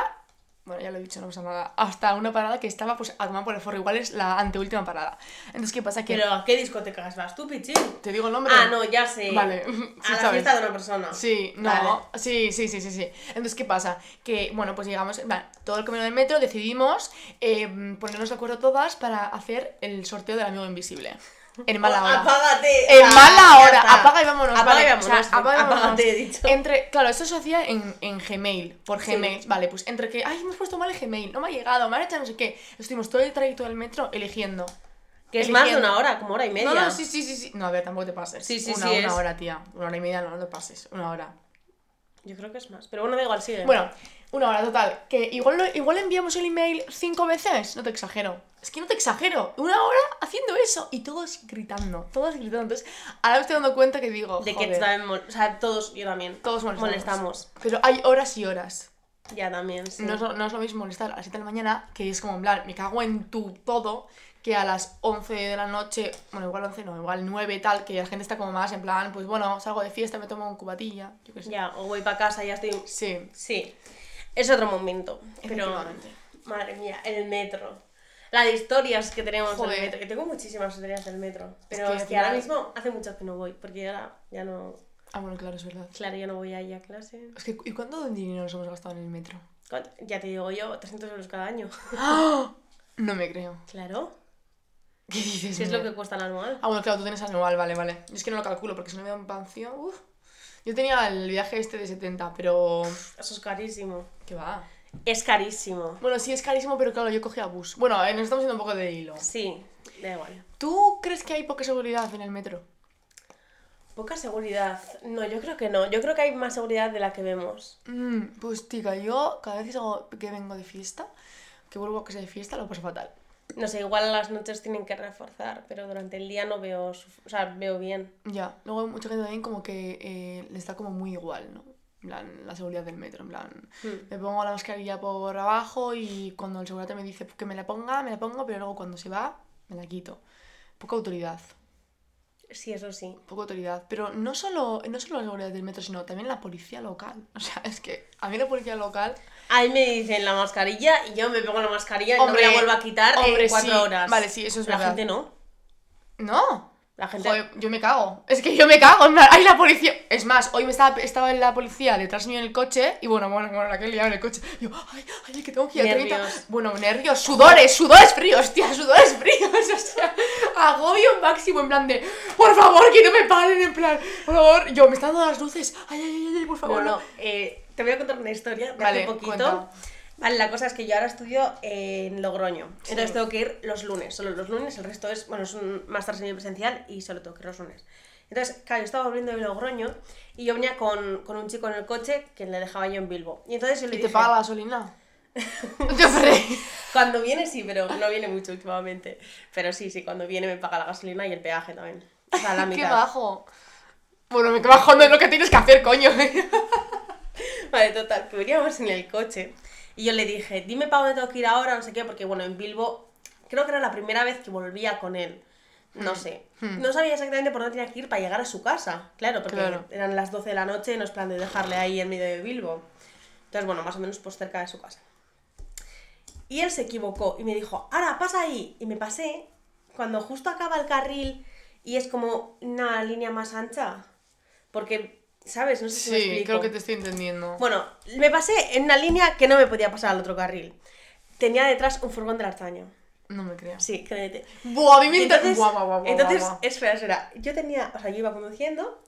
Bueno, 0.69 0.83
ya 0.83 0.91
lo 0.91 0.99
he 0.99 1.01
dicho, 1.01 1.19
no 1.19 1.25
pasa 1.25 1.41
nada. 1.41 1.73
Hasta 1.77 2.13
una 2.13 2.31
parada 2.31 2.59
que 2.59 2.67
estaba 2.67 2.95
pues 2.95 3.15
a 3.17 3.25
tomar 3.25 3.43
por 3.43 3.55
el 3.55 3.59
forro. 3.59 3.77
Igual 3.77 3.97
es 3.97 4.11
la 4.11 4.38
anteúltima 4.38 4.85
parada. 4.85 5.17
Entonces, 5.47 5.71
¿qué 5.73 5.81
pasa? 5.81 6.05
Que 6.05 6.15
Pero 6.15 6.31
¿a 6.31 6.45
qué 6.45 6.55
discotecas 6.57 7.15
vas 7.15 7.33
tú, 7.35 7.47
Pichín? 7.47 7.73
te 8.03 8.11
digo 8.11 8.27
el 8.27 8.33
nombre. 8.33 8.53
Ah, 8.55 8.67
no, 8.69 8.83
ya 8.83 9.07
sé. 9.07 9.31
Vale, 9.31 9.63
A 9.63 9.65
sí 9.67 10.11
la 10.13 10.17
sabes. 10.17 10.31
fiesta 10.43 10.53
de 10.53 10.59
una 10.59 10.71
persona. 10.71 11.11
Sí, 11.11 11.53
no, 11.57 11.71
Vale. 11.71 11.89
sí, 12.19 12.51
sí, 12.51 12.67
sí, 12.67 12.79
sí, 12.81 12.91
sí. 12.91 13.07
Entonces, 13.29 13.55
¿qué 13.55 13.65
pasa? 13.65 13.97
Que, 14.23 14.51
bueno, 14.53 14.75
pues 14.75 14.88
llegamos, 14.88 15.19
vale, 15.25 15.45
todo 15.63 15.79
el 15.79 15.85
camino 15.85 16.03
del 16.03 16.13
metro, 16.13 16.39
decidimos 16.39 17.09
eh, 17.41 17.67
ponernos 17.99 18.29
de 18.29 18.35
acuerdo 18.35 18.59
todas 18.59 18.95
para 18.95 19.25
hacer 19.25 19.75
el 19.81 20.05
sorteo 20.05 20.38
del 20.38 20.45
amigo 20.45 20.65
invisible. 20.67 21.17
En 21.67 21.81
mala 21.81 22.03
hora. 22.03 22.21
Apágate. 22.21 22.99
En 22.99 23.07
mala 23.13 23.59
hora, 23.59 23.81
apaga 23.81 24.21
y 24.21 24.25
vámonos. 24.25 24.59
Apaga 24.59 24.73
vale, 24.75 24.89
y 24.89 24.91
o 24.93 25.01
sea, 25.01 25.09
vámonos. 25.09 25.27
apaga 25.33 25.53
y 25.53 25.57
vámonos. 25.57 25.79
Apágate, 25.83 26.09
he 26.09 26.15
dicho. 26.15 26.47
Entre, 26.47 26.89
claro, 26.89 27.09
esto 27.09 27.25
se 27.25 27.35
hacía 27.35 27.65
en, 27.65 27.95
en 28.01 28.17
Gmail, 28.19 28.73
por 28.85 29.01
Sí. 29.01 29.13
Gmail, 29.15 29.47
vale, 29.47 29.67
pues 29.67 29.87
entre 29.87 30.09
que, 30.09 30.23
ay, 30.25 30.39
hemos 30.41 30.55
puesto 30.55 30.77
mal 30.77 30.89
el 30.91 30.99
Gmail, 30.99 31.31
no 31.31 31.39
me 31.39 31.47
ha 31.47 31.51
llegado, 31.51 31.89
me 31.89 31.97
han 31.97 32.03
hecho 32.03 32.19
no 32.19 32.25
sé 32.25 32.35
qué. 32.35 32.59
Estuvimos 32.77 33.09
todo 33.09 33.21
el 33.21 33.33
trayecto 33.33 33.63
del 33.63 33.75
metro 33.75 34.09
eligiendo. 34.11 34.65
Que 35.31 35.41
es 35.41 35.49
más 35.49 35.63
de 35.63 35.69
eligiendo. 35.69 35.89
una 35.91 35.99
hora, 35.99 36.19
como 36.19 36.33
hora 36.33 36.45
y 36.45 36.49
media. 36.49 36.69
No, 36.69 36.73
no, 36.73 36.89
sí, 36.89 37.05
sí, 37.05 37.21
sí, 37.21 37.35
sí. 37.35 37.51
No, 37.53 37.67
a 37.67 37.71
ver, 37.71 37.83
tampoco 37.83 38.07
te 38.07 38.13
pases. 38.13 38.43
Sí, 38.45 38.59
sí, 38.59 38.73
una, 38.75 38.87
sí, 38.89 38.97
Una 38.97 39.07
es. 39.07 39.13
hora, 39.13 39.37
tía. 39.37 39.59
Una 39.75 39.85
hora 39.87 39.97
y 39.97 40.01
media, 40.01 40.21
no, 40.21 40.31
no 40.31 40.39
te 40.39 40.47
pases. 40.47 40.89
Una 40.91 41.11
hora. 41.11 41.33
Yo 42.23 42.35
creo 42.35 42.51
que 42.51 42.57
es 42.57 42.69
más. 42.71 42.87
Pero 42.87 43.03
bueno, 43.03 43.15
da 43.15 43.23
igual, 43.23 43.41
sigue. 43.41 43.63
Bueno, 43.65 43.89
una 44.31 44.50
hora 44.50 44.63
total. 44.63 45.00
Que 45.09 45.29
igual, 45.31 45.57
lo- 45.57 45.75
igual 45.75 45.98
enviamos 45.98 46.36
el 46.36 46.45
email 46.45 46.83
cinco 46.89 47.25
veces. 47.25 47.75
No 47.75 47.83
te 47.83 47.89
exagero. 47.89 48.41
Es 48.62 48.71
que 48.71 48.81
no 48.81 48.88
te 48.88 48.93
exagero. 48.93 49.53
Una 49.57 49.81
hora 49.81 49.98
haciendo 50.21 50.55
eso. 50.57 50.89
Y 50.91 51.00
todos 51.01 51.39
gritando. 51.43 52.07
Todos 52.12 52.36
gritando. 52.36 52.62
Entonces, 52.63 52.86
ahora 53.21 53.36
me 53.38 53.41
estoy 53.41 53.53
dando 53.55 53.74
cuenta 53.74 54.01
que 54.01 54.09
digo. 54.12 54.39
de 54.39 54.51
que 54.53 54.65
joder, 54.65 54.79
también. 54.79 55.07
mol- 55.07 55.24
O 55.27 55.31
sea, 55.31 55.59
todos, 55.59 55.93
yo 55.93 56.05
también. 56.05 56.39
todos 56.41 56.63
molestamos. 56.63 56.89
molestamos. 56.91 57.48
Pero 57.62 57.79
hay 57.83 58.01
horas 58.03 58.38
y 58.38 58.45
horas. 58.45 58.89
Ya 59.36 59.51
también, 59.51 59.89
sí. 59.89 60.03
No, 60.03 60.15
es, 60.15 60.21
lo- 60.21 60.33
no 60.33 60.45
es 60.48 60.53
lo 60.53 60.59
mismo 60.59 60.79
molestar 60.79 61.12
a 61.12 61.15
las 61.17 61.25
7 61.25 61.38
de 61.38 61.43
la 61.45 61.51
mañana, 61.51 61.89
que 61.93 62.09
es 62.09 62.19
como 62.19 62.36
en 62.36 62.41
plan, 62.41 62.63
me 62.65 62.74
cago 62.74 63.01
en 63.03 63.29
tu 63.29 63.53
todo, 63.63 64.07
que 64.41 64.55
a 64.55 64.65
las 64.65 64.98
11 65.01 65.33
de 65.36 65.55
la 65.55 65.67
noche, 65.67 66.12
bueno, 66.31 66.48
igual 66.48 66.63
11 66.63 66.83
no, 66.83 66.95
igual 66.98 67.24
9 67.25 67.59
tal, 67.59 67.86
que 67.86 67.93
la 67.93 68.07
gente 68.07 68.24
está 68.24 68.38
como 68.38 68.51
más 68.51 68.71
en 68.71 68.81
plan, 68.81 69.12
pues 69.12 69.27
bueno, 69.27 69.59
salgo 69.59 69.81
de 69.83 69.91
fiesta, 69.91 70.17
me 70.17 70.25
tomo 70.25 70.50
un 70.50 70.55
cubatilla, 70.55 71.12
yo 71.25 71.33
qué 71.36 71.43
sé. 71.43 71.51
Ya, 71.51 71.71
o 71.77 71.83
voy 71.83 72.01
para 72.01 72.17
casa 72.17 72.43
ya 72.43 72.55
estoy. 72.55 72.71
Sí, 72.86 73.29
Sí. 73.31 73.75
Es 74.36 74.50
otro 74.50 74.67
momento. 74.67 75.21
Pero. 75.48 75.83
Madre 76.45 76.75
mía, 76.75 77.00
el 77.03 77.27
metro. 77.27 77.83
Las 78.31 78.53
historias 78.53 79.12
que 79.12 79.24
tenemos 79.24 79.55
Joder. 79.55 79.75
del 79.75 79.81
metro. 79.86 80.00
Que 80.00 80.05
tengo 80.05 80.25
muchísimas 80.25 80.74
historias 80.74 81.05
del 81.05 81.17
metro. 81.17 81.55
Pero 81.69 81.93
es 81.93 82.03
que, 82.03 82.17
ahora 82.17 82.33
mismo 82.33 82.74
hace 82.75 82.91
mucho 82.91 83.17
que 83.17 83.25
no 83.25 83.38
voy. 83.38 83.53
Porque 83.53 83.89
ahora 83.89 84.17
ya 84.31 84.43
no. 84.43 84.75
Ah, 85.13 85.19
bueno, 85.19 85.38
claro, 85.38 85.55
es 85.55 85.65
verdad. 85.65 85.89
Claro, 85.93 86.15
ya 86.17 86.27
no 86.27 86.36
voy 86.36 86.53
ahí 86.53 86.71
a 86.74 86.81
clase. 86.81 87.31
Es 87.36 87.43
que, 87.43 87.57
¿y 87.65 87.71
cuánto 87.71 88.07
dinero 88.09 88.43
nos 88.43 88.53
hemos 88.53 88.67
gastado 88.67 88.95
en 88.95 89.01
el 89.01 89.09
metro? 89.09 89.39
¿Cuánto? 89.69 89.89
Ya 90.01 90.19
te 90.19 90.27
digo 90.27 90.51
yo, 90.51 90.77
300 90.77 91.09
euros 91.09 91.27
cada 91.27 91.45
año. 91.45 91.69
¡Ah! 91.98 92.53
No 92.98 93.15
me 93.15 93.31
creo. 93.31 93.57
Claro. 93.71 94.12
¿Qué 95.09 95.17
dices? 95.17 95.55
Si 95.55 95.63
es 95.63 95.71
lo 95.71 95.81
que 95.81 95.93
cuesta 95.93 96.15
el 96.15 96.24
anual. 96.24 96.59
Ah, 96.62 96.67
bueno, 96.67 96.83
claro, 96.83 97.00
tú 97.00 97.03
tienes 97.03 97.21
anual, 97.24 97.57
vale, 97.57 97.74
vale. 97.74 98.03
Yo 98.09 98.15
es 98.15 98.24
que 98.24 98.29
no 98.29 98.38
lo 98.38 98.43
calculo 98.43 98.75
porque 98.75 98.91
si 98.91 98.98
no 98.98 99.03
me 99.03 99.09
da 99.09 99.15
un 99.15 99.25
pancio, 99.25 99.74
uff. 99.75 100.00
Yo 100.65 100.75
tenía 100.75 101.07
el 101.07 101.29
viaje 101.29 101.57
este 101.57 101.77
de 101.77 101.88
70, 101.88 102.33
pero... 102.33 102.83
Eso 102.83 103.33
es 103.33 103.39
carísimo. 103.39 104.05
Es 105.05 105.24
carísimo. 105.24 105.98
Bueno, 106.01 106.19
sí 106.19 106.31
es 106.31 106.41
carísimo, 106.41 106.77
pero 106.77 106.93
claro, 106.93 107.09
yo 107.09 107.21
cogía 107.21 107.45
bus. 107.45 107.75
Bueno, 107.75 108.03
eh, 108.05 108.13
nos 108.13 108.24
estamos 108.24 108.43
yendo 108.43 108.55
un 108.55 108.59
poco 108.59 108.75
de 108.75 108.91
hilo. 108.91 109.15
Sí, 109.17 109.63
da 110.01 110.13
igual. 110.13 110.43
¿Tú 110.57 111.00
crees 111.01 111.24
que 111.24 111.33
hay 111.33 111.43
poca 111.43 111.63
seguridad 111.63 112.13
en 112.13 112.21
el 112.21 112.31
metro? 112.31 112.62
Poca 113.95 114.15
seguridad. 114.15 114.81
No, 115.03 115.25
yo 115.25 115.41
creo 115.41 115.57
que 115.57 115.69
no. 115.69 115.89
Yo 115.91 116.01
creo 116.01 116.15
que 116.15 116.21
hay 116.21 116.33
más 116.33 116.53
seguridad 116.53 116.91
de 116.91 117.00
la 117.00 117.12
que 117.13 117.21
vemos. 117.21 117.79
Mm, 117.86 118.39
pues 118.39 118.67
tica, 118.67 118.95
yo 118.95 119.39
cada 119.43 119.62
vez 119.62 119.75
que, 120.17 120.31
vengo 120.31 120.55
de 120.55 120.63
fiesta, 120.63 121.07
que 121.69 121.79
vuelvo 121.79 122.00
a 122.00 122.03
casa 122.03 122.19
de 122.19 122.27
fiesta, 122.27 122.57
lo 122.57 122.67
paso 122.67 122.81
fatal. 122.81 123.12
No 123.55 123.67
sé, 123.67 123.79
igual 123.79 124.12
las 124.12 124.31
noches 124.31 124.62
tienen 124.62 124.86
que 124.86 124.95
reforzar, 124.95 125.65
pero 125.67 125.88
durante 125.88 126.17
el 126.17 126.29
día 126.29 126.45
no 126.45 126.59
veo, 126.59 126.91
o 126.91 127.29
sea, 127.29 127.45
veo 127.57 127.79
bien. 127.79 128.13
Ya, 128.24 128.55
luego 128.63 128.81
hay 128.81 128.88
mucha 128.88 129.09
gente 129.09 129.24
también 129.24 129.41
como 129.41 129.63
que 129.63 129.98
eh, 130.01 130.48
les 130.51 130.65
da 130.65 130.75
como 130.75 130.91
muy 130.91 131.13
igual, 131.13 131.53
¿no? 131.53 131.63
En 132.01 132.08
plan, 132.10 132.46
la 132.46 132.56
seguridad 132.56 132.84
del 132.84 132.96
metro, 132.98 133.24
en 133.24 133.29
plan, 133.29 133.70
Hmm. 133.84 134.08
me 134.10 134.18
pongo 134.18 134.44
la 134.46 134.51
mascarilla 134.51 135.00
por 135.01 135.38
abajo 135.38 135.94
y 135.94 136.32
cuando 136.38 136.62
el 136.62 136.68
segurata 136.68 136.96
me 136.96 137.03
dice 137.03 137.27
que 137.27 137.46
me 137.46 137.56
la 137.56 137.65
ponga, 137.65 138.03
me 138.03 138.12
la 138.12 138.20
pongo, 138.20 138.46
pero 138.46 138.60
luego 138.60 138.75
cuando 138.75 138.96
se 138.98 139.10
va, 139.10 139.38
me 139.68 139.75
la 139.75 139.86
quito. 139.86 140.22
Poca 140.77 140.96
autoridad, 140.96 141.39
Sí, 142.51 142.74
eso 142.74 142.91
sí. 142.91 143.15
poca 143.27 143.41
autoridad. 143.44 143.84
Pero 143.89 144.10
no 144.12 144.34
solo, 144.34 144.82
no 144.89 145.00
solo 145.00 145.18
la 145.20 145.24
seguridad 145.25 145.51
del 145.51 145.62
metro, 145.62 145.84
sino 145.84 146.03
también 146.06 146.27
la 146.27 146.41
policía 146.41 146.82
local. 146.82 147.27
O 147.36 147.39
sea, 147.39 147.62
es 147.63 147.79
que 147.79 148.10
a 148.22 148.29
mí 148.29 148.38
la 148.39 148.48
policía 148.48 148.75
local... 148.75 149.13
Ahí 149.50 149.70
me 149.70 149.86
dicen 149.86 150.25
la 150.25 150.34
mascarilla 150.34 151.06
y 151.08 151.13
yo 151.15 151.29
me 151.29 151.41
pongo 151.44 151.62
la 151.62 151.70
mascarilla 151.70 152.15
y 152.15 152.20
no 152.20 152.34
me 152.34 152.41
la 152.41 152.51
vuelvo 152.51 152.72
a 152.72 152.79
quitar 152.79 153.18
hombre, 153.18 153.44
en 153.44 153.50
cuatro 153.50 153.72
sí. 153.72 153.77
horas. 153.77 154.10
Vale, 154.10 154.29
sí, 154.29 154.46
eso 154.46 154.62
es 154.62 154.68
la 154.68 154.77
verdad. 154.77 154.96
gente 154.96 155.06
no. 155.06 155.32
No. 156.18 156.68
La 157.00 157.08
gente. 157.08 157.29
Joder, 157.29 157.50
yo 157.56 157.70
me 157.70 157.79
cago. 157.79 158.25
Es 158.27 158.41
que 158.41 158.58
yo 158.58 158.68
me 158.68 158.77
cago. 158.77 159.06
En 159.06 159.18
¡ay, 159.18 159.46
la 159.46 159.56
policía! 159.56 159.94
Es 160.10 160.25
más, 160.25 160.50
hoy 160.51 160.65
me 160.65 160.72
estaba, 160.72 160.98
estaba 160.98 161.32
la 161.32 161.53
policía 161.53 161.98
detrás 161.98 162.27
mío 162.27 162.39
en 162.39 162.44
el 162.44 162.51
coche 162.51 162.98
y 163.00 163.08
bueno, 163.08 163.29
bueno, 163.29 163.48
bueno, 163.48 163.70
la 163.70 163.79
que 163.79 163.88
liaba 163.88 164.08
en 164.08 164.15
el 164.15 164.20
coche. 164.20 164.41
Yo, 164.60 164.70
¡ay, 164.91 165.06
ay, 165.34 165.41
que 165.41 165.53
tengo 165.53 165.70
que 165.70 165.79
ir 165.79 165.89
a 165.89 165.94
30! 165.94 166.18
Nervios. 166.18 166.44
Bueno, 166.50 166.74
nervios, 166.74 167.20
sudores, 167.20 167.74
sudores 167.74 168.13
fríos, 168.13 168.53
tía, 168.53 168.74
sudores 168.74 169.15
fríos. 169.18 169.50
O 169.50 169.77
sea, 169.77 170.13
agobio 170.58 171.10
máximo 171.22 171.62
en 171.62 171.70
plan 171.70 171.88
de, 171.88 172.06
por 172.36 172.53
favor, 172.53 172.84
que 172.91 173.01
no 173.01 173.12
me 173.12 173.24
paren, 173.24 173.62
en 173.62 173.74
plan, 173.74 173.98
por 174.25 174.36
favor. 174.36 174.74
Yo, 174.74 174.89
me 174.89 174.96
están 174.96 175.13
dando 175.13 175.27
las 175.27 175.39
luces. 175.39 175.74
¡Ay, 175.88 176.01
ay, 176.01 176.27
ay, 176.27 176.38
ay, 176.39 176.46
por 176.46 176.58
favor! 176.58 176.82
Bueno, 176.82 177.01
eh, 177.18 177.63
te 177.75 177.84
voy 177.84 177.94
a 177.94 177.98
contar 177.98 178.20
una 178.20 178.32
historia 178.32 178.74
de 178.74 178.77
Vale, 178.77 179.03
hace 179.03 179.08
poquito. 179.08 179.25
cuenta. 179.27 179.70
Vale, 180.19 180.38
la 180.38 180.51
cosa 180.51 180.65
es 180.67 180.73
que 180.73 180.85
yo 180.85 180.95
ahora 180.95 181.07
estudio 181.07 181.53
en 181.61 182.21
Logroño. 182.21 182.67
Sí. 182.83 182.91
Entonces 182.91 183.13
tengo 183.13 183.29
que 183.29 183.38
ir 183.38 183.59
los 183.63 183.83
lunes, 183.83 184.13
solo 184.13 184.31
los 184.31 184.49
lunes, 184.49 184.77
el 184.77 184.83
resto 184.83 185.07
es, 185.07 185.27
bueno, 185.27 185.43
es 185.43 185.53
un 185.53 185.83
máster 185.88 186.15
semipresencial 186.15 186.85
y 186.89 187.01
solo 187.01 187.21
tengo 187.21 187.35
que 187.35 187.41
ir 187.41 187.45
los 187.45 187.59
lunes. 187.59 187.85
Entonces, 188.29 188.61
claro, 188.65 188.81
yo 188.81 188.85
estaba 188.85 189.05
volviendo 189.05 189.31
de 189.31 189.39
Logroño 189.39 189.95
y 190.35 190.45
yo 190.45 190.53
venía 190.53 190.77
con, 190.77 191.23
con 191.23 191.38
un 191.38 191.47
chico 191.47 191.67
en 191.67 191.73
el 191.73 191.85
coche 191.85 192.25
que 192.35 192.45
le 192.45 192.59
dejaba 192.59 192.88
yo 192.88 192.95
en 192.95 193.09
Bilbo. 193.09 193.43
Y 193.47 193.55
entonces 193.55 193.81
yo 193.81 193.88
le 193.88 193.95
¿Y 193.95 193.97
dije, 193.97 194.09
te 194.09 194.13
paga 194.13 194.27
la 194.29 194.35
gasolina? 194.38 194.95
Cuando 196.93 197.21
viene 197.21 197.45
sí, 197.45 197.63
pero 197.63 197.88
no 197.88 198.09
viene 198.09 198.27
mucho 198.27 198.51
últimamente. 198.51 199.19
Pero 199.53 199.73
sí, 199.73 199.89
sí, 199.89 200.03
cuando 200.03 200.27
viene 200.27 200.47
me 200.47 200.57
paga 200.57 200.79
la 200.79 200.85
gasolina 200.85 201.25
y 201.27 201.33
el 201.33 201.39
peaje 201.39 201.73
también. 201.73 202.03
O 202.31 202.38
sea, 202.38 202.55
la 202.55 202.63
¡Qué 202.69 202.75
mitad. 202.75 202.91
bajo! 202.91 203.45
Bueno, 204.29 204.51
me 204.51 204.59
bajo 204.59 204.95
no 204.95 205.03
es 205.03 205.09
lo 205.09 205.17
que 205.17 205.27
tienes 205.27 205.49
que 205.49 205.55
hacer, 205.55 205.81
coño. 205.81 206.11
Vale, 207.71 207.91
total, 207.91 208.27
que 208.29 208.38
veníamos 208.38 208.79
en 208.79 208.88
el 208.89 209.07
coche 209.07 209.53
y 210.00 210.06
yo 210.06 210.13
le 210.13 210.24
dije, 210.25 210.62
dime 210.62 210.88
para 210.88 211.03
dónde 211.03 211.15
tengo 211.20 211.29
que 211.32 211.39
ir 211.39 211.46
ahora, 211.46 211.75
no 211.75 211.82
sé 211.82 211.91
qué, 211.91 212.06
porque 212.06 212.24
bueno, 212.24 212.44
en 212.46 212.58
Bilbo 212.58 213.10
creo 213.50 213.65
que 213.65 213.72
era 213.72 213.82
la 213.82 213.91
primera 213.91 214.24
vez 214.24 214.39
que 214.39 214.50
volvía 214.50 215.00
con 215.00 215.18
él. 215.18 215.44
No 215.94 216.15
sé. 216.15 216.46
Hmm. 216.62 216.79
No 216.82 216.94
sabía 216.94 217.13
exactamente 217.13 217.51
por 217.51 217.62
dónde 217.62 217.75
tenía 217.77 217.91
que 217.91 218.00
ir 218.00 218.08
para 218.08 218.22
llegar 218.22 218.39
a 218.39 218.46
su 218.46 218.62
casa. 218.63 219.12
Claro, 219.18 219.41
porque 219.41 219.58
Claro. 219.58 219.84
eran 219.89 220.15
las 220.15 220.32
12 220.32 220.50
de 220.50 220.56
la 220.56 220.65
noche, 220.65 220.96
no 220.96 221.03
es 221.03 221.12
plan 221.12 221.27
de 221.27 221.38
dejarle 221.38 221.75
ahí 221.75 222.00
en 222.00 222.08
medio 222.08 222.24
de 222.24 222.41
Bilbo. 222.41 222.82
Entonces, 223.46 223.65
bueno, 223.65 223.84
más 223.84 223.98
o 223.98 224.00
menos 224.00 224.20
pues 224.20 224.38
cerca 224.38 224.62
de 224.62 224.68
su 224.68 224.79
casa. 224.79 225.00
Y 226.48 226.62
él 226.62 226.72
se 226.72 226.84
equivocó 226.84 227.36
y 227.38 227.44
me 227.44 227.53
dijo, 227.53 227.89
ahora 227.91 228.18
pasa 228.20 228.41
ahí. 228.41 228.77
Y 228.79 228.86
me 228.86 228.96
pasé 228.96 229.48
cuando 229.98 230.22
justo 230.22 230.50
acaba 230.50 230.77
el 230.79 230.86
carril 230.86 231.46
y 231.84 231.98
es 231.98 232.08
como 232.08 232.58
una 232.62 233.03
línea 233.03 233.32
más 233.32 233.53
ancha. 233.53 234.06
Porque, 234.72 235.18
¿sabes? 235.50 235.82
No 235.82 235.89
sé 235.89 235.96
si 236.00 236.12
me 236.12 236.18
Sí, 236.18 236.24
explico. 236.24 236.46
creo 236.48 236.62
que 236.62 236.70
te 236.70 236.77
estoy 236.77 236.96
entendiendo. 236.96 237.58
Bueno, 237.58 237.86
me 238.18 238.29
pasé 238.29 238.53
en 238.77 238.84
una 238.84 238.98
línea 238.98 239.36
que 239.38 239.48
no 239.48 239.58
me 239.58 239.68
podía 239.68 239.91
pasar 239.91 240.12
al 240.12 240.20
otro 240.20 240.36
carril. 240.36 240.74
Tenía 241.38 241.65
detrás 241.65 242.01
un 242.03 242.12
furgón 242.12 242.38
del 242.38 242.48
Artaño. 242.48 242.89
No 243.29 243.44
me 243.44 243.56
creas. 243.56 243.84
Sí, 243.84 244.03
créete. 244.03 244.46
Buah, 244.63 245.00
me 245.01 245.06
inter- 245.06 245.24
Entonces, 245.24 245.58
buah, 245.58 245.72
buah, 245.72 246.00
buah, 246.00 246.10
entonces 246.10 246.44
espera, 246.62 246.94
espera. 246.94 247.32
Yo 247.36 247.53
tenía, 247.53 247.91
o 247.96 248.00
sea, 248.00 248.10
yo 248.10 248.18
iba 248.18 248.34
conduciendo 248.34 249.03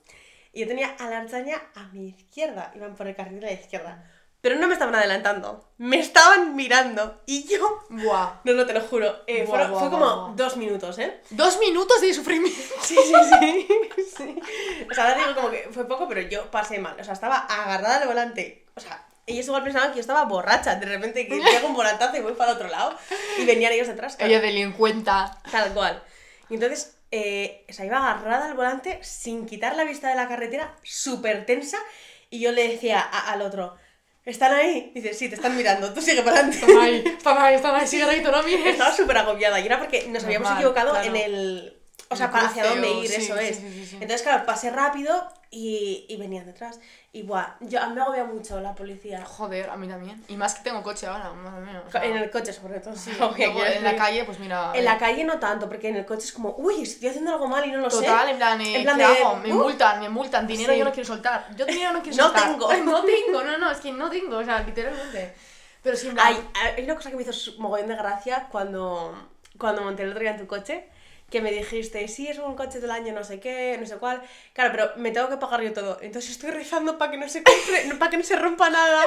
y 0.53 0.61
yo 0.61 0.67
tenía 0.67 0.95
a 0.99 1.09
la 1.09 1.19
Artaña 1.19 1.61
a 1.75 1.87
mi 1.93 2.09
izquierda. 2.09 2.71
Iban 2.75 2.95
por 2.95 3.07
el 3.07 3.15
carril 3.15 3.39
de 3.39 3.47
la 3.47 3.51
izquierda. 3.53 4.11
Pero 4.41 4.55
no 4.55 4.67
me 4.67 4.73
estaban 4.73 4.95
adelantando. 4.95 5.69
Me 5.77 5.99
estaban 5.99 6.55
mirando. 6.55 7.21
Y 7.27 7.47
yo... 7.47 7.83
Buah. 7.89 8.39
No, 8.43 8.53
no, 8.53 8.65
te 8.65 8.73
lo 8.73 8.81
juro. 8.81 9.23
eh, 9.27 9.43
Buah, 9.45 9.47
fueron- 9.47 9.71
buah, 9.71 9.79
fue 9.79 9.89
como 9.91 10.33
dos 10.35 10.57
minutos, 10.57 10.97
¿eh? 10.97 11.21
Dos 11.29 11.59
minutos 11.59 12.01
de 12.01 12.13
sufrimiento. 12.13 12.59
Sí, 12.81 12.95
sí, 12.97 13.13
sí. 13.39 13.67
sí. 14.17 14.39
O 14.89 14.93
sea, 14.93 15.03
ahora 15.09 15.17
digo 15.19 15.35
como 15.35 15.51
que 15.51 15.69
fue 15.71 15.87
poco, 15.87 16.07
pero 16.07 16.21
yo 16.21 16.49
pasé 16.49 16.79
mal. 16.79 16.99
O 16.99 17.03
sea, 17.03 17.13
estaba 17.13 17.37
agarrada 17.37 17.97
al 18.01 18.07
volante. 18.07 18.65
O 18.75 18.79
sea, 18.79 19.05
ellos 19.27 19.45
igual 19.45 19.63
pensaban 19.63 19.89
que 19.89 19.95
yo 19.97 20.01
estaba 20.01 20.25
borracha. 20.25 20.75
De 20.75 20.87
repente 20.87 21.27
que 21.27 21.39
llego 21.39 21.67
un 21.67 21.75
volantazo 21.75 22.17
y 22.17 22.21
voy 22.21 22.33
para 22.33 22.51
el 22.51 22.57
otro 22.57 22.67
lado. 22.69 22.97
Y 23.37 23.45
venían 23.45 23.71
ellos 23.73 23.87
detrás. 23.87 24.15
claro. 24.15 24.31
Ella 24.31 24.41
delincuenta. 24.41 25.37
Tal 25.51 25.71
cual. 25.73 26.03
Y 26.49 26.55
entonces, 26.55 26.97
eh, 27.11 27.63
o 27.69 27.73
sea, 27.73 27.85
iba 27.85 27.97
agarrada 27.97 28.45
al 28.47 28.55
volante 28.55 28.99
sin 29.03 29.45
quitar 29.45 29.75
la 29.75 29.83
vista 29.83 30.09
de 30.09 30.15
la 30.15 30.27
carretera, 30.27 30.75
súper 30.83 31.45
tensa. 31.45 31.77
Y 32.31 32.39
yo 32.39 32.51
le 32.51 32.67
decía 32.67 32.99
a- 33.01 33.31
al 33.31 33.41
otro, 33.43 33.75
¿están 34.25 34.53
ahí? 34.53 34.91
Dice, 34.93 35.13
sí, 35.13 35.29
te 35.29 35.35
están 35.35 35.55
mirando, 35.55 35.93
tú 35.93 36.01
sigue 36.01 36.21
para 36.21 36.39
adelante. 36.39 36.57
Están 36.57 36.77
ahí, 36.77 37.03
están 37.05 37.37
ahí, 37.37 37.55
están 37.55 37.75
ahí, 37.75 37.87
sigue 37.87 38.05
recto, 38.07 38.31
no 38.31 38.43
mires. 38.43 38.65
Estaba 38.65 38.93
súper 38.95 39.17
agobiada 39.17 39.59
y 39.59 39.65
era 39.65 39.79
porque 39.79 40.07
nos 40.07 40.23
habíamos 40.23 40.51
equivocado 40.51 40.91
claro. 40.91 41.07
en 41.07 41.15
el... 41.15 41.77
O 42.09 42.15
sea, 42.15 42.29
para 42.29 42.47
hacia 42.47 42.65
dónde 42.65 42.89
ir, 42.91 43.07
sí, 43.07 43.21
eso 43.21 43.37
sí, 43.37 43.45
es. 43.45 43.57
sí. 43.57 43.89
Entonces, 43.93 44.21
claro, 44.21 44.45
pasé 44.45 44.69
rápido 44.69 45.31
y, 45.53 46.05
y 46.07 46.15
venían 46.15 46.45
detrás. 46.45 46.79
Y 47.13 47.23
buah, 47.23 47.57
yo, 47.59 47.81
a 47.81 47.87
mí 47.87 47.95
me 47.95 48.01
agobia 48.01 48.23
mucho 48.23 48.59
la 48.61 48.73
policía. 48.73 49.23
Joder, 49.25 49.69
a 49.69 49.75
mí 49.75 49.85
también. 49.87 50.23
Y 50.29 50.37
más 50.37 50.55
que 50.55 50.63
tengo 50.63 50.81
coche 50.81 51.05
ahora, 51.07 51.31
mía. 51.33 51.83
o 51.85 51.91
sea, 51.91 52.05
En 52.05 52.15
el 52.15 52.31
coche, 52.31 52.53
sobre 52.53 52.79
todo. 52.79 52.95
sí, 52.95 53.11
luego 53.19 53.65
en 53.65 53.83
la 53.83 53.95
calle, 53.97 54.23
pues 54.23 54.39
mira. 54.39 54.71
En 54.73 54.85
la 54.85 54.97
calle 54.97 55.25
no 55.25 55.37
tanto, 55.37 55.67
porque 55.67 55.89
en 55.89 55.97
el 55.97 56.05
coche 56.05 56.23
es 56.25 56.31
como, 56.31 56.55
uy, 56.57 56.83
estoy 56.83 57.09
haciendo 57.09 57.31
algo 57.33 57.47
mal 57.47 57.65
y 57.67 57.71
no 57.71 57.79
lo 57.79 57.89
sé. 57.89 57.97
Total, 58.05 58.29
en 58.29 58.37
plan, 58.37 58.61
eh, 58.61 58.77
En 58.77 58.83
plan 58.83 58.97
¿qué 58.97 59.05
de, 59.07 59.17
hago? 59.17 59.35
Me 59.35 59.53
uh, 59.53 59.57
multan, 59.57 59.99
me 59.99 60.07
multan, 60.09 60.47
dinero 60.47 60.71
Sí. 60.71 60.79
yo 60.79 60.85
no 60.85 60.91
quiero 60.91 61.07
soltar. 61.07 61.47
Yo 61.57 61.65
dinero 61.65 61.91
no 61.91 62.01
quiero 62.01 62.15
No 62.23 62.23
soltar. 62.23 62.43
tengo. 62.51 62.73
No 62.85 63.03
tengo, 63.03 63.43
no, 63.43 63.57
no, 63.57 63.71
es 63.71 63.79
que 63.79 63.91
no 63.91 64.09
tengo, 64.09 64.37
o 64.37 64.43
sea, 64.45 64.63
literalmente. 64.63 65.35
Pero 65.83 65.97
sí, 65.97 66.09
Hay, 66.17 66.37
hay 66.77 66.83
una 66.85 66.95
cosa 66.95 67.09
que 67.09 67.17
me 67.17 67.23
hizo 67.23 67.51
mogollón 67.59 67.89
de 67.89 67.95
gracia 67.95 68.47
cuando, 68.51 69.13
cuando 69.57 69.81
monté 69.81 70.03
el 70.03 70.09
otro 70.11 70.21
día 70.21 70.31
en 70.31 70.37
tu 70.37 70.47
coche, 70.47 70.87
que 71.31 71.41
me 71.41 71.51
dijiste, 71.51 72.05
sí, 72.09 72.27
es 72.27 72.37
un 72.39 72.55
coche 72.55 72.81
del 72.81 72.91
año 72.91 73.13
no 73.13 73.23
sé 73.23 73.39
qué, 73.39 73.77
no 73.79 73.87
sé 73.87 73.95
cuál. 73.95 74.21
Claro, 74.53 74.71
pero 74.73 74.91
me 74.97 75.11
tengo 75.11 75.29
que 75.29 75.37
pagar 75.37 75.61
yo 75.61 75.71
todo. 75.71 75.97
Entonces 76.01 76.31
estoy 76.31 76.51
rezando 76.51 76.97
para 76.97 77.09
que 77.09 77.17
no 77.17 77.29
se 77.29 77.41
compre, 77.41 77.95
para 77.99 78.11
que 78.11 78.17
no 78.17 78.23
se 78.23 78.35
rompa 78.35 78.69
nada. 78.69 79.05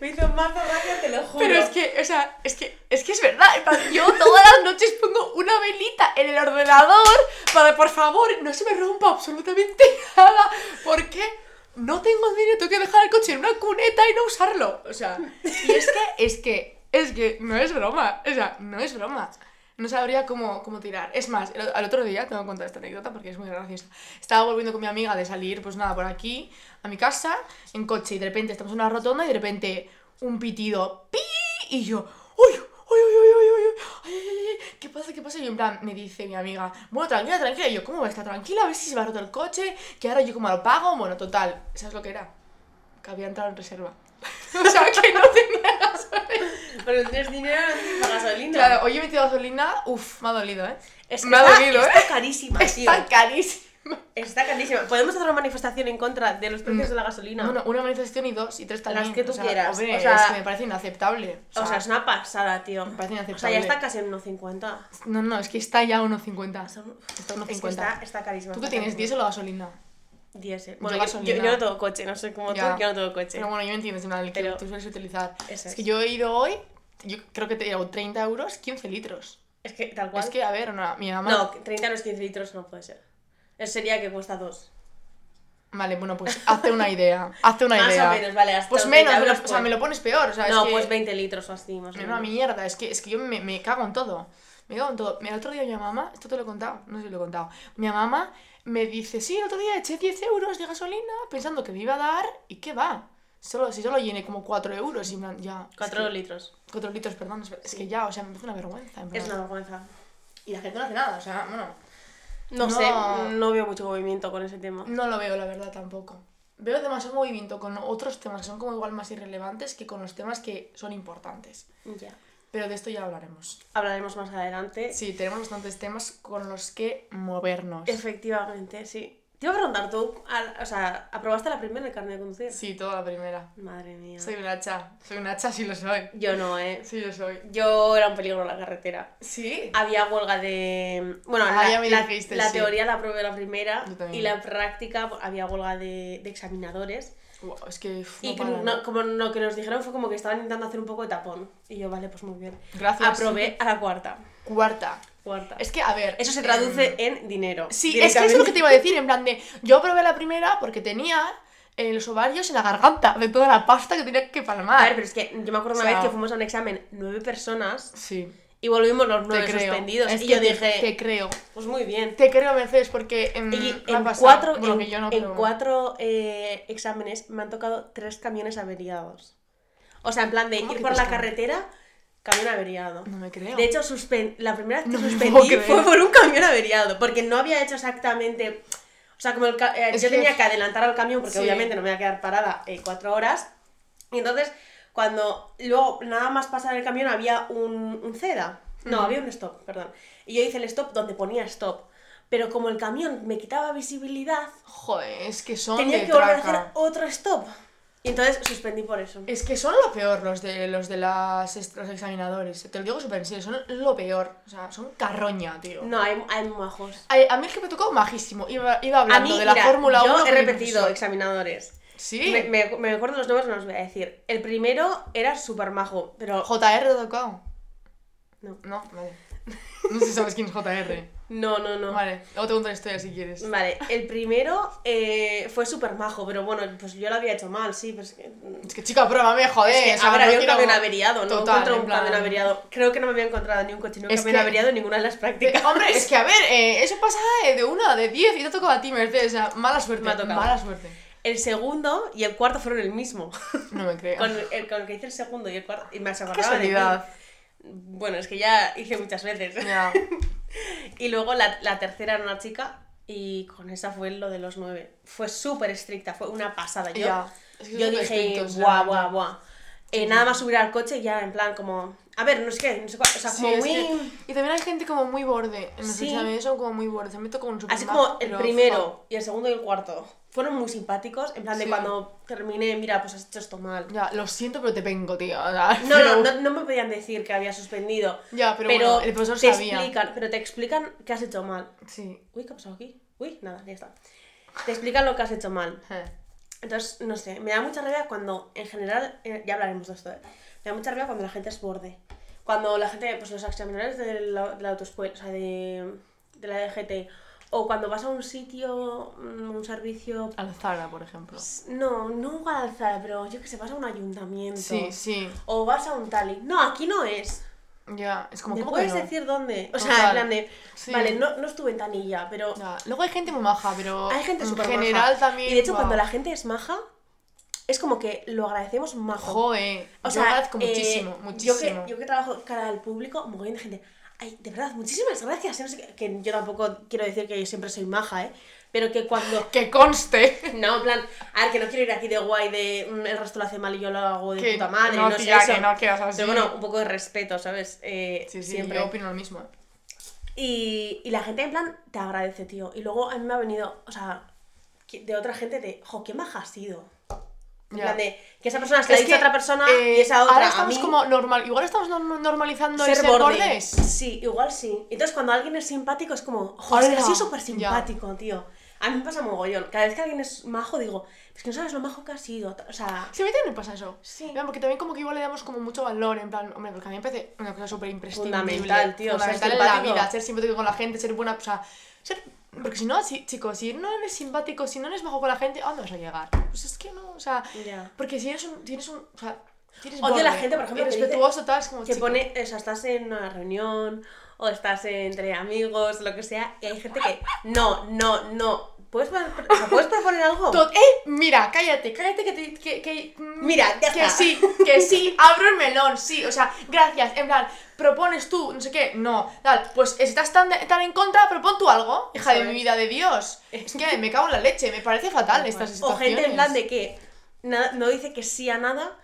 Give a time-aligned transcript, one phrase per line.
[0.00, 1.38] Me hizo más gracia, te lo juro.
[1.38, 3.48] Pero es que, o sea, es que, es que es verdad.
[3.90, 7.18] Yo todas las noches pongo una velita en el ordenador
[7.54, 9.82] para, por favor, no se me rompa absolutamente
[10.16, 10.50] nada.
[10.84, 11.22] Porque
[11.76, 14.82] no tengo dinero, tengo que dejar el coche en una cuneta y no usarlo.
[14.84, 18.22] O sea, y es que, es que, es que no es broma.
[18.26, 19.30] O sea, no es broma.
[19.80, 21.10] No sabría cómo, cómo tirar.
[21.14, 23.86] Es más, el, al otro día, tengo que contar esta anécdota porque es muy graciosa.
[24.20, 27.34] Estaba volviendo con mi amiga de salir, pues nada, por aquí, a mi casa,
[27.72, 31.18] en coche, y de repente estamos en una rotonda y de repente un pitido, ¡pi!
[31.70, 32.06] Y yo,
[32.36, 32.52] ¡uy!
[32.52, 33.82] ¡Uy, uy, uy, uy, uy, uy!
[34.04, 34.76] ¡Ay!
[34.78, 35.14] ¿Qué pasa?
[35.14, 35.38] ¿Qué pasa?
[35.38, 37.68] Y en plan, me dice mi amiga, bueno, tranquila, tranquila.
[37.68, 38.64] Y yo, ¿cómo va a estar tranquila?
[38.64, 40.94] A ver si se me ha roto el coche, que ahora yo como lo pago.
[40.98, 42.28] Bueno, total, ¿sabes lo que era?
[43.02, 43.94] Que había entrado en reserva.
[44.66, 46.50] o sea, que no tenía gasolina.
[46.84, 48.52] Pero tienes dinero no tienes para gasolina.
[48.58, 50.76] Claro, hoy he metido gasolina, uff, me ha dolido, ¿eh?
[51.08, 52.04] es que me ha está, dolido, está ¿eh?
[52.08, 52.90] carísima, tío.
[52.90, 53.70] Está carísimo.
[54.14, 54.80] Está carísima.
[54.82, 57.44] Podemos hacer una manifestación en contra de los precios de la gasolina.
[57.44, 59.14] Bueno, una manifestación y dos y tres Las también.
[59.14, 61.38] que tú o sea, quieras, hombre, o sea- es que me parece inaceptable.
[61.56, 62.84] o sea, es una pasada, tío.
[62.84, 63.54] me parece O sea, inaceptable.
[63.54, 64.78] ya está casi en 1,50.
[65.06, 66.66] No, no, es que está ya a 1,50.
[66.66, 66.82] Está
[67.18, 67.68] Está a Es que 1,50.
[67.70, 68.54] está, está carísima.
[68.54, 68.98] ¿Tú qué tienes, carísima.
[68.98, 69.68] diésel o gasolina?
[70.32, 70.76] Diésel.
[70.80, 73.30] Bueno, yo, yo- yo no tengo coche, no sé cómo tú, yo no tengo coche.
[73.32, 75.34] Pero bueno, yo me entiendes, en plan, el que Pero- tú sueles utilizar.
[75.48, 75.86] Eso Es que es.
[75.86, 76.54] yo he ido hoy,
[77.04, 79.40] yo creo que te he 30 euros, 15 litros.
[79.62, 80.22] Es que tal cual.
[80.24, 81.30] Es que, a ver, no, mi mamá...
[81.30, 83.02] No, 30 a los 15 litros no puede ser.
[83.58, 84.70] Eso sería que cuesta 2.
[85.72, 88.10] Vale, bueno, pues hazte una idea, hazte una Más idea.
[88.10, 90.00] o menos, vale, hasta Pues menos, 30 me lo- euros, o sea, me lo pones
[90.00, 90.72] peor, o sea, No, es que...
[90.72, 92.28] pues 20 litros o así, más o Es una menos.
[92.30, 94.26] mierda, es que, es que yo me, me cago en todo.
[94.66, 95.18] Me cago en todo.
[95.20, 97.16] Mira, el otro día mi mamá, esto te lo he contado, no sé si lo
[97.18, 97.50] he contado.
[97.76, 98.32] Mi mamá
[98.70, 101.94] me dice, sí, el otro día eché 10 euros de gasolina pensando que me iba
[101.94, 103.08] a dar y qué va.
[103.40, 105.68] Solo, si solo llené como 4 euros y plan, ya.
[105.76, 106.52] 4 es litros.
[106.66, 109.00] que, 4 litros, perdón, es, es que ya, o sea, me parece una vergüenza.
[109.00, 109.22] en plan.
[109.22, 109.82] Es una vergüenza.
[110.46, 111.66] Y la gente no hace nada, o sea, bueno.
[112.50, 112.70] No, No.
[112.70, 112.90] sé,
[113.36, 114.84] no veo mucho movimiento con ese tema.
[114.86, 116.20] No lo veo, la verdad, tampoco.
[116.58, 120.14] Veo demasiado movimiento con otros temas que son como igual más irrelevantes que con los
[120.14, 121.66] temas que son importantes.
[121.84, 122.14] Ya.
[122.50, 123.60] Pero de esto ya hablaremos.
[123.74, 124.92] Hablaremos más adelante.
[124.92, 127.88] Sí, tenemos bastantes temas con los que movernos.
[127.88, 129.16] Efectivamente, sí.
[129.38, 132.52] Te iba a preguntar, ¿tú, al- o sea, aprobaste la primera de carne de conducir?
[132.52, 133.48] Sí, toda la primera.
[133.56, 134.18] Madre mía.
[134.20, 134.90] Soy un hacha.
[135.02, 136.10] Soy un hacha, sí lo soy.
[136.12, 136.80] Yo no, ¿eh?
[136.84, 137.38] Sí lo soy.
[137.50, 139.16] Yo era un peligro en la carretera.
[139.20, 139.70] ¿Sí?
[139.72, 141.20] Había huelga de...
[141.24, 142.58] Bueno, Ah, la, la- dijiste, la sí.
[142.58, 147.14] teoría la probé la primera Yo y la práctica había huelga de, de examinadores.
[147.68, 148.04] Es que...
[148.22, 150.86] y que no- como lo que nos dijeron fue como que estaban intentando hacer un
[150.86, 151.48] poco de tapón.
[151.68, 152.58] Y yo, vale, pues muy bien.
[152.74, 153.08] Gracias.
[153.20, 154.18] Aprobé a la cuarta.
[154.44, 155.00] Cuarta.
[155.24, 155.56] Cuarta.
[155.58, 156.16] Es que, a ver...
[156.18, 157.68] Eso se traduce em, en dinero.
[157.70, 159.42] Sí, es que eso es lo que te iba a decir, en plan de...
[159.62, 161.20] Yo probé la primera porque tenía
[161.76, 164.82] eh, los ovarios en la garganta de toda la pasta que tenía que A palmar.
[164.84, 166.42] ver, pero es que yo me acuerdo O una sea- vez que fuimos a un
[166.42, 169.58] examen nueve personas Sí, y volvimos los te nueve creo.
[169.60, 170.12] suspendidos.
[170.12, 171.30] Es y que yo te- dije, Te creo.
[171.54, 172.14] pues muy bien.
[172.16, 175.08] Te creo, Mercedes, porque en, Y me ha en pasado- cuatro, en, que yo no,
[175.12, 179.36] en cuatro eh, exámenes me han tocado tres camiones averiados.
[180.02, 181.68] O sea, en plan de ¿Cómo ir por la carretera,
[182.22, 183.04] camión averiado.
[183.06, 183.56] No me creo.
[183.56, 187.22] De hecho, suspen- la primera vez que No suspendí fue por un camión averiado, porque
[187.22, 188.62] no había hecho exactamente...
[189.16, 191.44] O sea, como el eh, yo que- tenía que adelantar al camión, porque Sí.
[191.44, 193.48] obviamente no me voy a quedar parada eh, cuatro horas.
[194.12, 194.50] Y entonces,
[194.92, 198.60] cuando luego nada más pasar el camión había un, un CEDA.
[198.84, 199.88] No, había un stop, perdón.
[200.26, 201.82] Y yo hice el stop donde ponía stop.
[202.28, 206.30] Pero como el camión me quitaba visibilidad, Joder, es que son tenía de que volver
[206.30, 206.58] a traca.
[206.60, 207.44] hacer otro stop.
[208.02, 209.20] Y entonces suspendí por eso.
[209.26, 212.70] Es que son lo peor los de los de las los examinadores.
[212.70, 214.36] Te lo digo súper en serio, son lo peor.
[214.46, 215.82] O sea, son carroña, tío.
[215.82, 217.04] No, hay, hay majos.
[217.10, 218.48] A, a mí el que me tocó, majísimo.
[218.48, 220.18] Iba, iba A hablando mí, de la mira, Fórmula 1.
[220.18, 221.72] yo he repetido examinadores.
[222.00, 222.30] Sí.
[222.32, 224.24] Me, me, me acuerdo los nombres, no los voy a decir.
[224.26, 226.42] El primero era súper majo, pero...
[226.42, 227.42] JR tocado.
[228.40, 228.56] No.
[228.64, 229.12] No, vale.
[229.90, 231.04] No sé si sabes quién es JR.
[231.30, 231.92] No, no, no.
[231.92, 233.48] Vale, luego te cuento la historia si quieres.
[233.48, 237.74] Vale, el primero eh, fue súper majo, pero bueno, pues yo lo había hecho mal,
[237.74, 238.30] sí, pues que...
[238.66, 239.74] Es que chica, pruébame, joder.
[239.74, 241.80] Es que, o sea, a ver, no había un camión averiado, no Total, encuentro en
[241.80, 242.62] un plan- camión averiado.
[242.70, 244.68] Creo que no me había encontrado ni un coche ni un Es camión que- averiado
[244.68, 245.64] en ninguna de las Eh, prácticas.
[245.64, 248.46] Hombre, es que a ver, eh, eso pasa eh, de una, de diez, y te
[248.46, 249.28] ha tocado a ti, Mercedes.
[249.28, 250.04] O sea, mala suerte.
[250.04, 250.38] Me ha tocado.
[250.40, 250.88] Mala suerte.
[251.22, 253.30] El segundo y el cuarto fueron el mismo.
[253.72, 254.18] No me creo.
[254.18, 255.86] con, el, con el que hice el segundo y el cuarto...
[255.92, 256.74] Y me acordaba de ti.
[257.62, 259.54] Bueno, es que ya hice muchas veces.
[260.98, 264.56] Y luego la, la tercera era una chica Y con esa fue lo de los
[264.56, 264.96] nueve.
[265.04, 266.90] Fue súper estricta, fue una pasada.
[266.90, 267.26] Yo.
[267.60, 269.36] Es que yo dije, guau, guau, guau.
[270.08, 272.88] Nada más subir al coche ya en plan como, a ver, no sé qué, no
[272.88, 273.70] sé cuál, o sea, Sí, como es muy...
[273.74, 275.70] que- Y también hay gente como muy borde.
[275.76, 276.08] En los Sí.
[276.08, 277.10] exámenes son como muy borde.
[277.10, 279.60] Se me como un super Así como el pero, primero y el segundo y el
[279.62, 281.70] cuarto fueron muy simpáticos, en plan de Sí.
[281.70, 283.88] cuando terminé, mira, pues has hecho esto mal.
[283.92, 285.36] Ya, lo siento, pero te vengo, tío.
[285.38, 288.20] No, pero- no, no, no me podían decir que había suspendido.
[288.30, 289.74] Ya, pero, bueno, el profesor te sabía.
[289.74, 291.68] explican, pero te explican que has hecho mal.
[291.88, 292.20] Sí.
[292.34, 293.00] Uy, ¿qué ha pasado aquí?
[293.18, 293.92] Uy, nada, ya está.
[294.66, 295.82] Te explican lo que has hecho mal.
[295.90, 296.04] Eh.
[296.62, 300.10] Entonces, no sé, me da mucha rabia cuando, en general, eh, ya hablaremos de esto,
[300.10, 300.18] ¿eh?
[300.64, 301.98] Me da mucha rabia cuando la gente es borde.
[302.44, 305.94] Cuando la gente, pues los examinadores de la, de la autoescuela, o sea, de,
[306.38, 307.08] de la DGT,
[307.50, 310.30] o cuando vas a un sitio, mm, un servicio...
[310.36, 311.38] Al Zara, por ejemplo.
[311.68, 314.60] No, no a alzar, pero yo que sé, vas a un ayuntamiento.
[314.60, 315.28] Sí, sí.
[315.46, 316.38] O vas a un tali.
[316.42, 317.44] No, aquí no es.
[317.96, 319.00] Ya, es como ¿Me ¿cómo que puedes no?
[319.00, 319.68] decir dónde?
[319.74, 320.06] O sea, Total.
[320.06, 320.50] en plan de.
[320.74, 320.92] Sí.
[320.92, 322.54] Vale, no, no estuve en Tanilla, pero.
[322.54, 322.76] Ya.
[322.86, 325.18] Luego hay gente muy maja, pero Hay gente en súper general maja.
[325.26, 325.50] también.
[325.50, 325.82] Y de hecho, guau.
[325.82, 326.78] cuando la gente es maja,
[327.70, 329.46] es como que lo agradecemos majo.
[329.48, 331.54] O yo sea, agradezco eh, muchísimo, muchísimo.
[331.80, 333.82] Yo que, yo que trabajo cara al público, un montón de gente.
[334.18, 335.60] Ay, de verdad, muchísimas gracias.
[335.60, 338.32] eh, no sé qué- que yo tampoco quiero decir que yo siempre soy maja, ¿eh?
[338.72, 339.48] Pero que cuando.
[339.50, 340.38] Que conste.
[340.54, 341.00] No, en plan,
[341.34, 343.58] a ver, que no quiero ir aquí de guay de mm, el resto lo hace
[343.58, 344.96] mal y yo lo hago de Que puta madre.
[344.96, 345.54] no, No, tía, sé eso.
[345.54, 346.16] que no, así.
[346.22, 347.78] Pero bueno, un poco de respeto, ¿sabes?
[347.82, 348.78] Eh, Sí, sí, siempre.
[348.78, 349.40] yo opino lo mismo.
[350.36, 352.72] Y, y la gente en plan te agradece, tío.
[352.74, 354.22] Y luego a mí me ha venido, o sea,
[354.92, 356.84] de otra gente de, jo, qué maja has sido.
[357.70, 360.24] Plan de, que esa persona se la ha dicho a otra persona eh, y esa
[360.24, 360.80] otra Ahora a estamos mí.
[360.80, 361.46] como normal.
[361.46, 363.24] Igual estamos norm- normalizando ser el ser borde.
[363.38, 363.64] bordes.
[363.64, 364.86] Sí, igual sí.
[364.90, 367.14] Entonces cuando alguien es simpático es como, joder, es que ¡Hala!
[367.14, 368.44] súper simpático, tío.
[368.80, 369.66] A mí me pasa mogollón.
[369.70, 371.04] Cada vez que alguien es majo digo,
[371.36, 372.56] es que no sabes lo majo que ha sido.
[372.68, 373.98] O sea, Sí, a mí también me pasa eso.
[374.02, 374.32] Sí.
[374.44, 376.90] Porque también como que igual le damos como mucho valor, en plan, hombre, porque a
[376.90, 378.38] mí me parece una cosa súper imprescindible.
[378.40, 381.62] Fundamental, tío, Fundamental en la vida, ser simpático con la gente, ser buena, o sea,
[382.02, 382.20] ser...
[382.50, 385.36] Porque si no, si, chicos, si no eres simpático, si no eres bajo con la
[385.36, 386.28] gente, ¿a dónde vas a llegar?
[386.48, 387.44] Pues es que no, o sea,
[387.96, 389.38] porque si eres un, tienes un, o sea,
[389.80, 392.56] tienes Odio la borde, gente, por ejemplo, irrespetuoso, tal, es como, chico, pone, o sea,
[392.56, 394.04] estás en una reunión
[394.36, 398.79] o estás entre amigos, lo que sea, y hay gente que, no, no, no.
[398.90, 400.52] ¿Puedes, o sea, ¿puedes proponer algo?
[400.72, 400.78] ¡Eh!
[401.06, 402.54] Mira, cállate, cállate que te.
[402.54, 404.10] Que, que, mm, Mira, ya Que está.
[404.10, 408.60] sí, que sí, abro el melón, sí, o sea, gracias, en plan, propones tú, no
[408.60, 412.42] sé qué, no, tal, pues estás tan, tan en contra, propon tú algo, hija de
[412.44, 413.38] mi vida de Dios.
[413.52, 416.08] Es que me cago en la leche, me parece fatal estas O situaciones.
[416.16, 416.98] gente en plan de que
[417.42, 418.98] nada- no dice que sí a nada,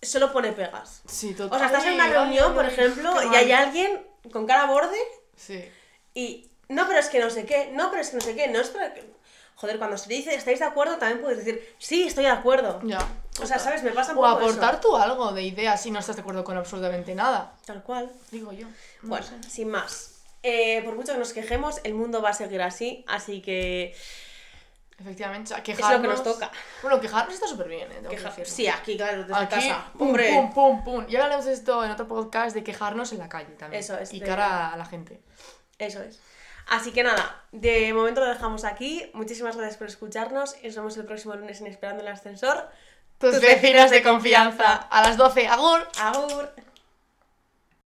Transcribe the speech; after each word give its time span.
solo 0.00 0.32
pone 0.32 0.52
pegas. 0.52 1.02
Sí, 1.08 1.34
O 1.50 1.58
sea, 1.58 1.66
estás 1.66 1.84
en 1.86 1.94
una 1.94 2.06
reunión, 2.06 2.54
por 2.54 2.64
ejemplo, 2.64 3.12
y 3.32 3.34
hay 3.34 3.50
alguien 3.50 4.06
con 4.32 4.46
cara 4.46 4.66
borde 4.66 4.98
Sí. 5.36 5.68
y, 6.14 6.48
no, 6.68 6.86
pero 6.86 6.98
es 6.98 7.08
que 7.08 7.20
no 7.20 7.30
sé 7.30 7.44
qué, 7.46 7.70
no, 7.72 7.90
pero 7.90 8.02
es 8.02 8.10
que 8.10 8.16
no 8.16 8.22
sé 8.22 8.34
qué, 8.34 8.48
no 8.48 8.60
es 8.60 8.68
para 8.70 8.94
que... 8.94 9.10
Joder, 9.54 9.78
cuando 9.78 9.96
se 9.96 10.08
dice, 10.08 10.34
¿estáis 10.34 10.58
de 10.58 10.64
acuerdo? 10.64 10.96
También 10.96 11.20
puedes 11.20 11.38
decir, 11.38 11.74
sí, 11.78 12.04
estoy 12.08 12.24
de 12.24 12.30
acuerdo. 12.30 12.80
Ya. 12.84 12.98
O 13.40 13.46
sea, 13.46 13.58
¿sabes? 13.60 13.82
Me 13.84 13.90
pasa 13.92 14.12
un 14.12 14.18
O 14.18 14.22
poco 14.22 14.32
aportar 14.38 14.74
eso. 14.74 14.80
tú 14.80 14.96
algo 14.96 15.30
de 15.32 15.42
ideas 15.42 15.80
si 15.80 15.90
no 15.92 16.00
estás 16.00 16.16
de 16.16 16.22
acuerdo 16.22 16.42
con 16.42 16.56
absolutamente 16.56 17.14
nada, 17.14 17.54
Tal 17.64 17.82
cual. 17.84 18.10
digo 18.32 18.50
yo. 18.52 18.66
No 19.02 19.10
Bueno, 19.10 19.24
sé. 19.26 19.50
sin 19.50 19.68
más. 19.68 20.14
Eh, 20.42 20.82
por 20.84 20.96
mucho 20.96 21.12
que 21.12 21.18
nos 21.18 21.32
quejemos, 21.32 21.80
el 21.84 21.94
mundo 21.94 22.20
va 22.20 22.30
a 22.30 22.34
seguir 22.34 22.60
así, 22.62 23.04
así 23.06 23.40
que 23.40 23.94
Efectivamente, 24.98 25.46
o 25.46 25.48
sea, 25.48 25.58
es 25.58 25.64
quejarnos... 25.64 25.96
lo 25.96 26.02
que 26.02 26.08
nos 26.08 26.22
toca. 26.22 26.50
Bueno, 26.82 27.00
quejarnos 27.00 27.34
está 27.34 27.46
súper 27.48 27.68
bien, 27.68 27.90
¿eh? 27.90 27.94
Tengo 27.96 28.10
que 28.10 28.16
Queja-. 28.16 28.44
Sí, 28.44 28.66
aquí, 28.68 28.96
claro, 28.96 29.22
desde 29.24 29.34
Aquí, 29.34 29.54
casa. 29.68 29.90
pum, 29.98 30.08
Hombre, 30.08 30.30
pum, 30.32 30.52
pum, 30.52 30.84
pum. 30.84 31.06
Y 31.08 31.16
hablaremos 31.16 31.44
de 31.44 31.52
esto 31.54 31.84
en 31.84 31.90
otro 31.90 32.06
podcast 32.08 32.54
de 32.54 32.62
quejarnos 32.64 33.12
en 33.12 33.18
la 33.18 33.28
calle 33.28 33.52
también. 33.54 33.80
Eso 33.82 33.96
es, 33.98 34.12
Y 34.12 34.20
cara 34.20 34.72
a 34.72 34.76
la 34.76 34.86
gente. 34.86 35.20
eso 35.78 36.02
es. 36.02 36.20
Así 36.68 36.92
que 36.92 37.02
nada, 37.02 37.42
de 37.52 37.92
momento 37.92 38.20
lo 38.20 38.28
dejamos 38.28 38.64
aquí. 38.64 39.10
Muchísimas 39.14 39.56
gracias 39.56 39.76
por 39.76 39.88
escucharnos 39.88 40.56
y 40.62 40.66
nos 40.66 40.76
vemos 40.76 40.96
el 40.96 41.04
próximo 41.04 41.34
lunes 41.34 41.60
en 41.60 41.66
Esperando 41.66 42.02
el 42.02 42.08
Ascensor. 42.08 42.68
Tus 43.18 43.40
vecinos 43.40 43.90
de 43.90 44.02
confianza. 44.02 44.74
A 44.74 45.02
las 45.02 45.16
12. 45.16 45.46
Agur. 45.46 45.86
Agur. 46.00 46.50